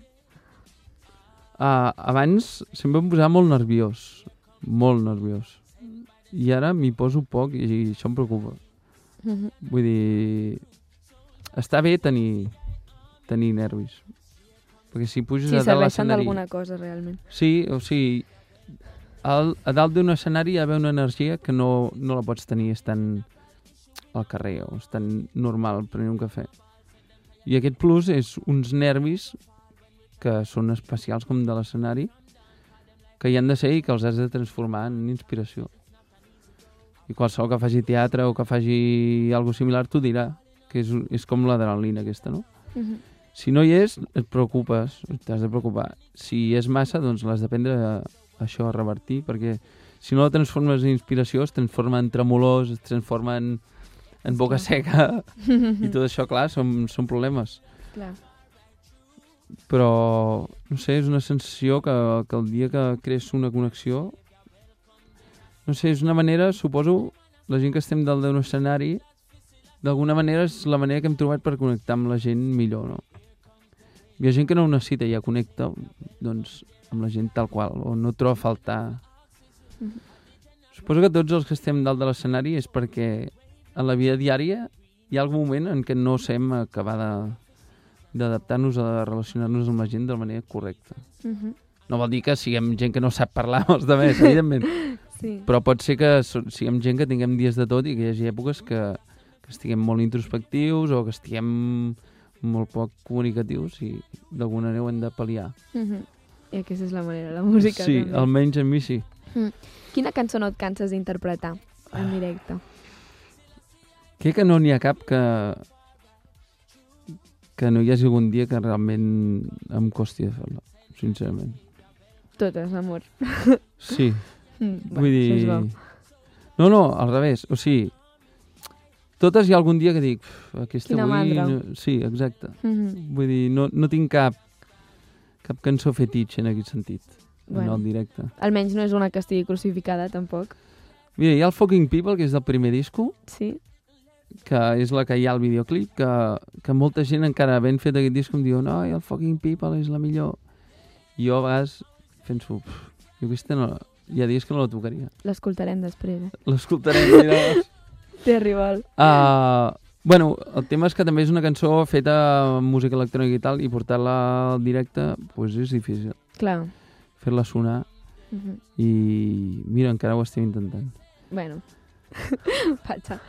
Uh, 1.61 1.91
abans 1.95 2.63
sempre 2.73 3.03
em 3.03 3.09
posava 3.11 3.29
molt 3.29 3.51
nerviós, 3.51 4.23
molt 4.65 5.03
nerviós. 5.05 5.59
I 6.31 6.53
ara 6.55 6.71
m'hi 6.73 6.93
poso 6.95 7.21
poc 7.21 7.53
i, 7.53 7.65
i 7.67 7.81
això 7.91 8.09
em 8.09 8.15
preocupa. 8.17 8.55
Mhm. 9.23 9.51
Vull 9.69 9.85
dir, 9.85 10.61
està 11.59 11.83
bé 11.85 11.97
tenir, 12.01 12.47
tenir 13.29 13.51
nervis. 13.53 13.99
Perquè 14.91 15.07
si 15.07 15.23
puges 15.23 15.49
Si 15.49 15.57
a 15.57 15.63
dalt 15.63 15.85
l'escenari... 15.85 16.25
d'alguna 16.25 16.47
cosa, 16.51 16.77
realment. 16.77 17.17
Sí, 17.31 17.65
o 17.71 17.79
sigui, 17.79 18.25
al, 19.23 19.53
a 19.63 19.73
dalt 19.75 19.93
d'un 19.95 20.11
escenari 20.11 20.57
hi 20.57 20.59
ha 20.59 20.67
una 20.67 20.91
energia 20.91 21.37
que 21.37 21.53
no, 21.55 21.91
no 21.95 22.17
la 22.17 22.25
pots 22.27 22.47
tenir 22.49 22.71
estant 22.75 23.23
al 24.13 24.27
carrer 24.27 24.61
o 24.65 24.75
estant 24.75 25.27
normal 25.33 25.85
prenent 25.87 26.15
un 26.15 26.19
cafè. 26.19 26.47
I 27.47 27.57
aquest 27.57 27.77
plus 27.81 28.09
és 28.11 28.35
uns 28.45 28.73
nervis 28.73 29.31
que 30.21 30.41
són 30.45 30.69
especials 30.73 31.25
com 31.25 31.45
de 31.45 31.55
l'escenari 31.57 32.09
que 33.21 33.29
hi 33.29 33.37
han 33.37 33.47
de 33.49 33.55
ser 33.57 33.71
i 33.77 33.83
que 33.85 33.93
els 33.93 34.03
has 34.05 34.17
de 34.17 34.27
transformar 34.33 34.87
en 34.89 35.07
inspiració. 35.09 35.67
I 37.09 37.13
qualsevol 37.17 37.51
que 37.51 37.61
faci 37.61 37.81
teatre 37.85 38.25
o 38.25 38.33
que 38.33 38.45
faci 38.49 39.31
alguna 39.35 39.57
similar 39.57 39.85
t'ho 39.87 40.01
dirà, 40.01 40.31
que 40.71 40.81
és, 40.81 40.91
és 41.13 41.25
com 41.29 41.45
l'adrenalina 41.45 42.01
aquesta, 42.01 42.33
no? 42.33 42.43
Mhm. 42.73 43.10
Si 43.33 43.51
no 43.55 43.63
hi 43.63 43.71
és, 43.77 43.95
et 44.17 44.27
preocupes, 44.27 44.99
t'has 45.25 45.43
de 45.43 45.49
preocupar. 45.49 45.93
Si 46.17 46.51
és 46.57 46.67
massa, 46.67 46.99
doncs 46.99 47.23
l'has 47.23 47.43
d'aprendre 47.43 47.77
a, 47.77 47.91
a 48.01 48.43
això 48.43 48.67
a 48.67 48.73
revertir, 48.75 49.21
perquè 49.27 49.55
si 50.01 50.17
no 50.17 50.25
la 50.25 50.33
transformes 50.33 50.83
en 50.83 50.91
inspiració, 50.95 51.45
es 51.45 51.53
transforma 51.55 52.01
en 52.01 52.09
tremolors, 52.11 52.73
es 52.73 52.81
transforma 52.83 53.37
en, 53.37 53.53
en 54.23 54.37
boca 54.37 54.59
seca, 54.59 55.23
i 55.85 55.91
tot 55.93 56.03
això, 56.03 56.27
clar, 56.27 56.49
són, 56.51 56.89
són 56.91 57.07
problemes. 57.07 57.59
Clar. 57.93 58.11
Però, 59.71 59.91
no 60.71 60.79
sé, 60.79 60.97
és 60.99 61.07
una 61.11 61.21
sensació 61.23 61.79
que, 61.85 61.93
que 62.27 62.39
el 62.39 62.51
dia 62.51 62.71
que 62.71 62.83
crees 63.05 63.29
una 63.37 63.51
connexió, 63.51 64.09
no 65.67 65.75
sé, 65.77 65.91
és 65.93 66.01
una 66.03 66.15
manera, 66.17 66.51
suposo, 66.51 67.13
la 67.51 67.59
gent 67.61 67.71
que 67.75 67.83
estem 67.83 68.03
dalt 68.07 68.25
d'un 68.25 68.41
escenari, 68.41 68.95
d'alguna 69.85 70.15
manera 70.17 70.43
és 70.47 70.63
la 70.69 70.79
manera 70.81 71.01
que 71.01 71.09
hem 71.09 71.17
trobat 71.19 71.43
per 71.45 71.59
connectar 71.61 71.97
amb 71.97 72.09
la 72.11 72.19
gent 72.21 72.41
millor, 72.57 72.89
no? 72.89 73.10
Hi 74.21 74.29
ha 74.29 74.33
gent 74.35 74.47
que 74.47 74.53
no 74.53 74.67
ho 74.67 74.69
necessita, 74.69 75.07
ja 75.09 75.21
connecta, 75.25 75.71
doncs, 76.21 76.59
amb 76.93 77.01
la 77.01 77.09
gent 77.09 77.31
tal 77.33 77.47
qual, 77.49 77.73
o 77.81 77.95
no 77.97 78.11
troba 78.13 78.35
a 78.37 78.41
faltar. 78.41 78.81
Mhm. 79.79 79.91
Suposo 80.77 81.01
que 81.01 81.09
tots 81.09 81.33
els 81.33 81.45
que 81.45 81.55
estem 81.57 81.83
dalt 81.83 81.99
de 81.99 82.05
l'escenari 82.05 82.55
és 82.55 82.67
perquè 82.69 83.07
en 83.75 83.87
la 83.87 83.95
vida 83.95 84.17
diària 84.17 84.67
hi 85.09 85.17
ha 85.17 85.21
algun 85.25 85.41
moment 85.43 85.67
en 85.67 85.81
què 85.83 85.95
no 85.97 86.17
sabem 86.17 86.51
acabar 86.53 86.97
de 87.01 87.11
d'adaptar-nos 88.13 88.75
a 88.77 89.05
relacionar-nos 89.07 89.69
amb 89.71 89.79
la 89.79 89.87
gent 89.87 90.05
de 90.05 90.11
la 90.13 90.19
manera 90.19 90.41
correcta. 90.41 90.95
Mhm. 91.23 91.53
No 91.89 91.97
vol 91.97 92.09
dir 92.09 92.21
que 92.21 92.35
siguem 92.35 92.75
gent 92.77 92.93
que 92.93 92.99
no 92.99 93.09
sap 93.11 93.31
parlar 93.33 93.61
amb 93.65 93.77
els 93.77 93.89
altres, 93.89 94.19
evidentment, 94.21 94.63
Sí. 95.21 95.39
però 95.45 95.61
pot 95.63 95.81
ser 95.81 95.97
que 95.97 96.23
siguem 96.23 96.81
gent 96.81 96.97
que 96.97 97.07
tinguem 97.07 97.37
dies 97.37 97.55
de 97.55 97.65
tot 97.67 97.85
i 97.85 97.95
que 97.95 98.01
hi 98.01 98.09
hagi 98.11 98.27
èpoques 98.31 98.61
que, 98.65 98.79
que 99.41 99.49
estiguem 99.49 99.79
molt 99.79 100.01
introspectius 100.01 100.91
o 100.91 101.03
que 101.05 101.11
estiguem 101.11 101.95
molt 102.41 102.71
poc 102.73 102.91
comunicatius 103.03 103.81
i 103.81 103.91
d'alguna 104.31 104.67
manera 104.69 104.83
ho 104.83 104.89
hem 104.89 104.99
de 105.01 105.09
pal·liar. 105.11 105.51
Mhm. 105.73 106.01
I 106.51 106.57
aquesta 106.63 106.85
és 106.85 106.91
la 106.91 107.03
manera, 107.03 107.31
la 107.31 107.41
música. 107.43 107.83
sí, 107.83 108.01
també. 108.03 108.17
almenys 108.17 108.57
a 108.57 108.63
mi 108.63 108.81
sí. 108.81 109.01
Quina 109.93 110.11
cançó 110.11 110.39
no 110.39 110.47
et 110.47 110.57
canses 110.57 110.91
d'interpretar 110.91 111.53
Ah. 111.91 111.99
en 111.99 112.11
directe? 112.11 112.55
Crec 114.19 114.35
que 114.35 114.43
no 114.45 114.59
n'hi 114.59 114.71
ha 114.71 114.79
cap 114.79 114.97
que 115.07 115.53
que 117.55 117.69
no 117.71 117.81
hi 117.81 117.91
hagi 117.91 118.05
algun 118.05 118.31
dia 118.31 118.47
que 118.47 118.59
realment 118.59 119.47
em 119.69 119.89
costi 119.93 120.25
de 120.25 120.31
fer-la, 120.31 120.61
sincerament. 120.99 121.51
Totes, 122.37 122.73
amor. 122.73 123.01
Sí, 123.77 124.13
Mm, 124.61 124.77
vull 124.93 125.09
dir... 125.09 125.31
És 125.39 125.45
bo. 125.47 125.55
No, 126.59 126.67
no, 126.69 126.81
al 126.93 127.09
revés. 127.09 127.47
O 127.49 127.55
sigui, 127.57 127.87
totes 129.21 129.47
hi 129.49 129.53
ha 129.53 129.57
algun 129.61 129.77
dia 129.79 129.93
que 129.93 130.01
dic, 130.01 130.21
"Uf, 130.25 130.61
aquesta 130.65 130.91
Quina 130.95 131.03
avui... 131.05 131.13
mandra." 131.13 131.45
No... 131.47 131.75
Sí, 131.77 131.99
exacte. 132.03 132.49
Mhm. 132.63 133.13
Vull 133.15 133.27
dir, 133.29 133.43
no, 133.53 133.69
no 133.71 133.87
tinc 133.89 134.09
cap, 134.11 134.35
cap 135.45 135.57
cançó 135.61 135.93
fetitxe 135.93 136.41
en 136.41 136.47
aquest 136.51 136.69
sentit, 136.73 137.01
Bueno. 137.47 137.73
en 137.75 137.79
el 137.79 137.83
directe. 137.83 138.23
Almenys 138.39 138.75
no 138.75 138.81
és 138.83 138.93
una 138.93 139.09
que 139.09 139.19
estigui 139.19 139.45
crucificada, 139.45 140.09
tampoc. 140.09 140.55
Mira, 141.17 141.33
hi 141.35 141.41
ha 141.41 141.47
el 141.47 141.51
Fucking 141.53 141.87
People, 141.91 142.15
que 142.17 142.23
és 142.25 142.31
del 142.31 142.43
primer 142.43 142.71
disco, 142.71 143.13
Sí? 143.27 143.57
que 144.47 144.55
és 144.81 144.91
la 144.95 145.03
que 145.05 145.17
hi 145.19 145.25
ha 145.27 145.31
al 145.33 145.41
videoclip, 145.41 145.89
que, 145.97 146.07
que 146.63 146.73
molta 146.73 147.03
gent 147.03 147.25
encara 147.27 147.59
ben 147.59 147.79
fet 147.83 147.95
aquest 147.99 148.13
disc 148.15 148.33
em 148.33 148.43
diu 148.45 148.61
no, 148.63 148.85
i 148.87 148.91
el 148.95 149.01
Fucking 149.01 149.37
People 149.43 149.77
és 149.79 149.89
la 149.91 149.99
millor. 149.99 150.37
I 151.17 151.27
jo 151.27 151.35
a 151.35 151.41
vegades 151.41 151.83
penso, 152.27 152.55
"Uf, 152.55 152.63
jo 153.19 153.27
aquesta 153.27 153.55
no, 153.59 153.77
hi 154.07 154.21
ha 154.21 154.27
dies 154.27 154.45
que 154.45 154.53
no 154.53 154.61
la 154.61 154.69
tocaria. 154.69 155.09
L'escoltarem 155.27 155.81
després, 155.81 156.21
eh? 156.23 156.31
L'escoltarem. 156.45 157.11
mira. 157.11 157.35
Té 158.25 158.39
rival. 158.39 158.83
Uh, 158.97 159.71
bueno, 160.03 160.35
el 160.55 160.65
tema 160.69 160.87
és 160.89 160.95
que 160.97 161.05
també 161.05 161.23
és 161.25 161.31
una 161.33 161.41
cançó 161.41 161.73
feta 161.89 162.15
amb 162.57 162.69
música 162.73 162.95
electrònica 162.97 163.37
i 163.37 163.43
tal, 163.43 163.61
i 163.61 163.69
portar-la 163.69 164.15
al 164.55 164.63
directe 164.63 165.13
pues, 165.35 165.55
és 165.57 165.71
difícil. 165.73 166.13
Clar. 166.37 166.63
Fer-la 167.23 167.43
sonar, 167.45 167.83
Mhm. 168.31 168.53
i 168.79 169.63
mira, 169.67 169.89
encara 169.91 170.15
ho 170.15 170.21
estem 170.23 170.45
intentant. 170.45 170.85
Bueno, 171.29 171.57
patxa. 172.87 173.19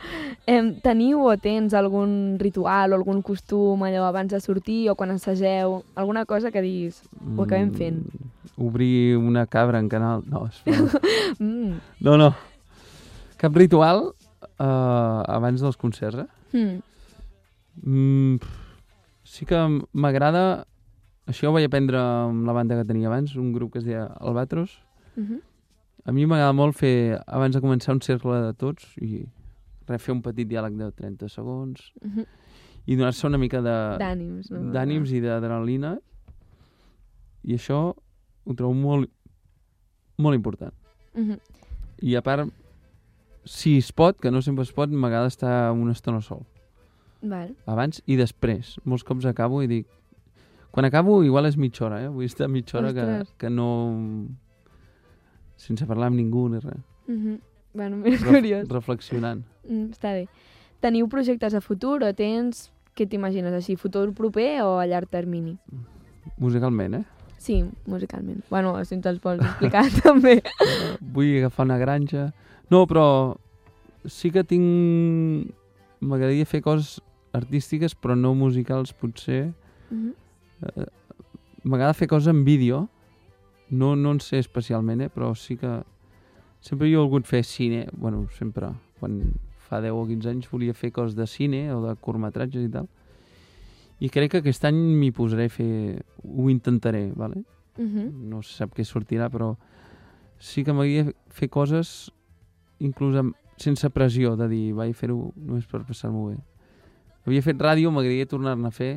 Em, 0.47 0.69
teniu 0.81 1.25
o 1.27 1.33
tens 1.37 1.73
algun 1.75 2.37
ritual 2.39 2.93
o 2.93 2.95
algun 2.95 3.21
costum 3.21 3.83
allò 3.83 4.05
abans 4.07 4.31
de 4.31 4.39
sortir 4.39 4.89
o 4.89 4.95
quan 4.95 5.11
assageu? 5.11 5.83
Alguna 5.95 6.23
cosa 6.25 6.51
que 6.51 6.61
diguis, 6.63 7.01
ho 7.37 7.43
acabem 7.43 7.73
fent? 7.75 7.97
Mm, 7.99 8.31
obrir 8.65 9.17
una 9.17 9.45
cabra 9.45 9.79
en 9.79 9.89
canal... 9.89 10.23
No, 10.25 10.47
és. 10.47 10.63
Mm. 11.39 11.79
no, 11.99 12.17
no. 12.17 12.33
Cap 13.37 13.55
ritual 13.55 14.13
uh, 14.59 15.23
abans 15.27 15.61
dels 15.61 15.77
concerts, 15.77 16.23
eh? 16.25 16.27
Mm. 16.57 16.81
Mm, 17.83 18.37
pff, 18.39 18.83
sí 19.23 19.45
que 19.49 19.57
m'agrada... 19.93 20.65
Això 21.25 21.47
ho 21.47 21.53
vaig 21.55 21.63
aprendre 21.69 21.95
amb 22.01 22.43
la 22.45 22.51
banda 22.51 22.75
que 22.75 22.83
tenia 22.83 23.07
abans, 23.07 23.37
un 23.39 23.53
grup 23.55 23.71
que 23.71 23.79
es 23.79 23.85
deia 23.87 24.03
Albatros. 24.19 24.73
Mhm. 25.15 25.37
A 26.03 26.11
mi 26.11 26.25
m'agrada 26.27 26.51
molt 26.51 26.75
fer, 26.75 27.21
abans 27.31 27.55
de 27.55 27.61
començar, 27.63 27.93
un 27.95 28.01
cercle 28.03 28.41
de 28.43 28.53
tots 28.59 28.89
i 28.99 29.21
res, 29.87 30.01
fer 30.03 30.11
un 30.11 30.19
petit 30.21 30.49
diàleg 30.49 30.75
de 30.75 30.89
30 30.91 31.29
segons 31.31 31.93
Mhm. 32.03 32.25
i 32.87 32.95
donar-se 32.97 33.25
una 33.27 33.37
mica 33.37 33.61
de 33.61 33.75
D'ànims, 34.03 34.51
no? 34.51 34.71
d'ànims 34.73 35.11
i 35.15 35.21
d'adrenalina 35.23 35.93
i 37.45 37.55
això 37.55 37.95
ho 38.45 38.53
trobo 38.53 38.73
molt, 38.73 39.09
molt 40.17 40.35
important. 40.35 40.73
Mhm. 41.15 41.39
I 42.01 42.15
a 42.15 42.21
part, 42.21 42.49
si 43.45 43.77
es 43.77 43.91
pot, 43.91 44.19
que 44.19 44.31
no 44.31 44.41
sempre 44.41 44.63
es 44.63 44.71
pot, 44.71 44.89
m'agrada 44.89 45.27
estar 45.27 45.71
una 45.71 45.91
estona 45.91 46.21
sol. 46.21 46.45
Val. 47.21 47.55
Abans 47.65 48.01
i 48.05 48.15
després. 48.19 48.77
Molts 48.83 49.03
cops 49.07 49.25
acabo 49.29 49.61
i 49.63 49.67
dic... 49.67 49.87
Quan 50.73 50.85
acabo, 50.87 51.19
igual 51.23 51.45
és 51.45 51.55
mitja 51.55 51.85
hora, 51.85 51.99
eh? 52.01 52.07
Vull 52.09 52.25
estar 52.25 52.47
mitja 52.49 52.79
hora 52.79 52.93
que, 52.95 53.03
Ostres. 53.03 53.33
que 53.37 53.49
no... 53.53 53.67
Sense 55.55 55.85
parlar 55.87 56.09
amb 56.09 56.17
ningú 56.19 56.47
ni 56.49 56.59
res. 56.59 56.79
Mhm. 57.07 57.39
Bueno, 57.73 57.97
més 58.03 58.19
Ref- 58.21 58.29
curiós. 58.29 58.67
Reflexionant. 58.69 59.43
Mm, 59.67 59.91
està 59.93 60.11
bé. 60.17 60.27
Teniu 60.83 61.07
projectes 61.09 61.53
a 61.55 61.61
futur 61.61 62.01
o 62.03 62.13
tens... 62.13 62.69
Què 62.93 63.07
t'imagines 63.09 63.53
així? 63.57 63.73
Futur 63.73 64.11
proper 64.13 64.59
o 64.61 64.75
a 64.77 64.83
llarg 64.85 65.09
termini? 65.09 65.55
Musicalment, 66.37 66.99
eh? 66.99 67.05
Sí, 67.41 67.55
musicalment. 67.89 68.43
Bueno, 68.51 68.75
si 68.85 68.93
ens 68.93 69.07
els 69.09 69.17
vols 69.23 69.41
explicar 69.41 69.87
també. 70.03 70.35
Vull 71.01 71.31
agafar 71.39 71.65
una 71.65 71.79
granja... 71.81 72.27
No, 72.73 72.85
però 72.89 73.05
sí 74.09 74.31
que 74.33 74.43
tinc... 74.47 75.51
M'agradaria 76.03 76.47
fer 76.49 76.59
coses 76.65 76.97
artístiques, 77.37 77.93
però 77.95 78.15
no 78.17 78.33
musicals, 78.35 78.91
potser. 78.97 79.53
Mhm. 79.89 80.11
Eh, 80.67 80.89
M'agrada 81.63 81.93
fer 81.95 82.09
coses 82.11 82.27
en 82.27 82.43
vídeo. 82.43 82.89
No, 83.69 83.95
no 83.95 84.11
en 84.11 84.19
sé 84.19 84.41
especialment, 84.41 85.05
eh? 85.05 85.09
però 85.09 85.33
sí 85.35 85.55
que... 85.57 85.81
Sempre 86.63 86.89
jo 86.89 86.99
he 86.99 87.03
volgut 87.03 87.27
fer 87.27 87.43
cine. 87.43 87.85
Bueno, 87.93 88.25
sempre. 88.37 88.71
Quan 88.99 89.21
fa 89.67 89.79
10 89.83 89.95
o 89.95 90.03
15 90.07 90.29
anys 90.31 90.49
volia 90.51 90.75
fer 90.75 90.91
coses 90.95 91.15
de 91.15 91.27
cine 91.27 91.65
o 91.73 91.79
de 91.85 91.95
curtmetratges 91.95 92.67
i 92.67 92.71
tal. 92.71 92.89
I 94.03 94.09
crec 94.11 94.31
que 94.31 94.41
aquest 94.43 94.65
any 94.67 94.79
m'hi 94.99 95.11
posaré 95.15 95.47
a 95.47 95.53
fer... 95.53 96.03
Ho 96.23 96.49
intentaré, 96.51 97.11
vale? 97.15 97.43
Mhm. 97.77 98.29
no 98.29 98.43
se 98.45 98.53
sap 98.53 98.75
què 98.77 98.83
sortirà, 98.85 99.31
però 99.33 99.55
sí 100.37 100.61
que 100.63 100.73
m'agradaria 100.75 101.15
fer 101.33 101.49
coses 101.49 102.11
inclús 102.79 103.15
amb, 103.19 103.35
sense 103.61 103.89
pressió 103.93 104.35
de 104.39 104.47
dir 104.49 104.63
vaig 104.77 104.95
fer-ho 104.97 105.31
només 105.35 105.65
per 105.69 105.83
passar-m'ho 105.87 106.31
bé. 106.31 106.37
Havia 107.23 107.43
fet 107.45 107.61
ràdio, 107.61 107.91
m'agradaria 107.93 108.27
tornar-ne 108.27 108.67
a 108.67 108.73
fer. 108.73 108.93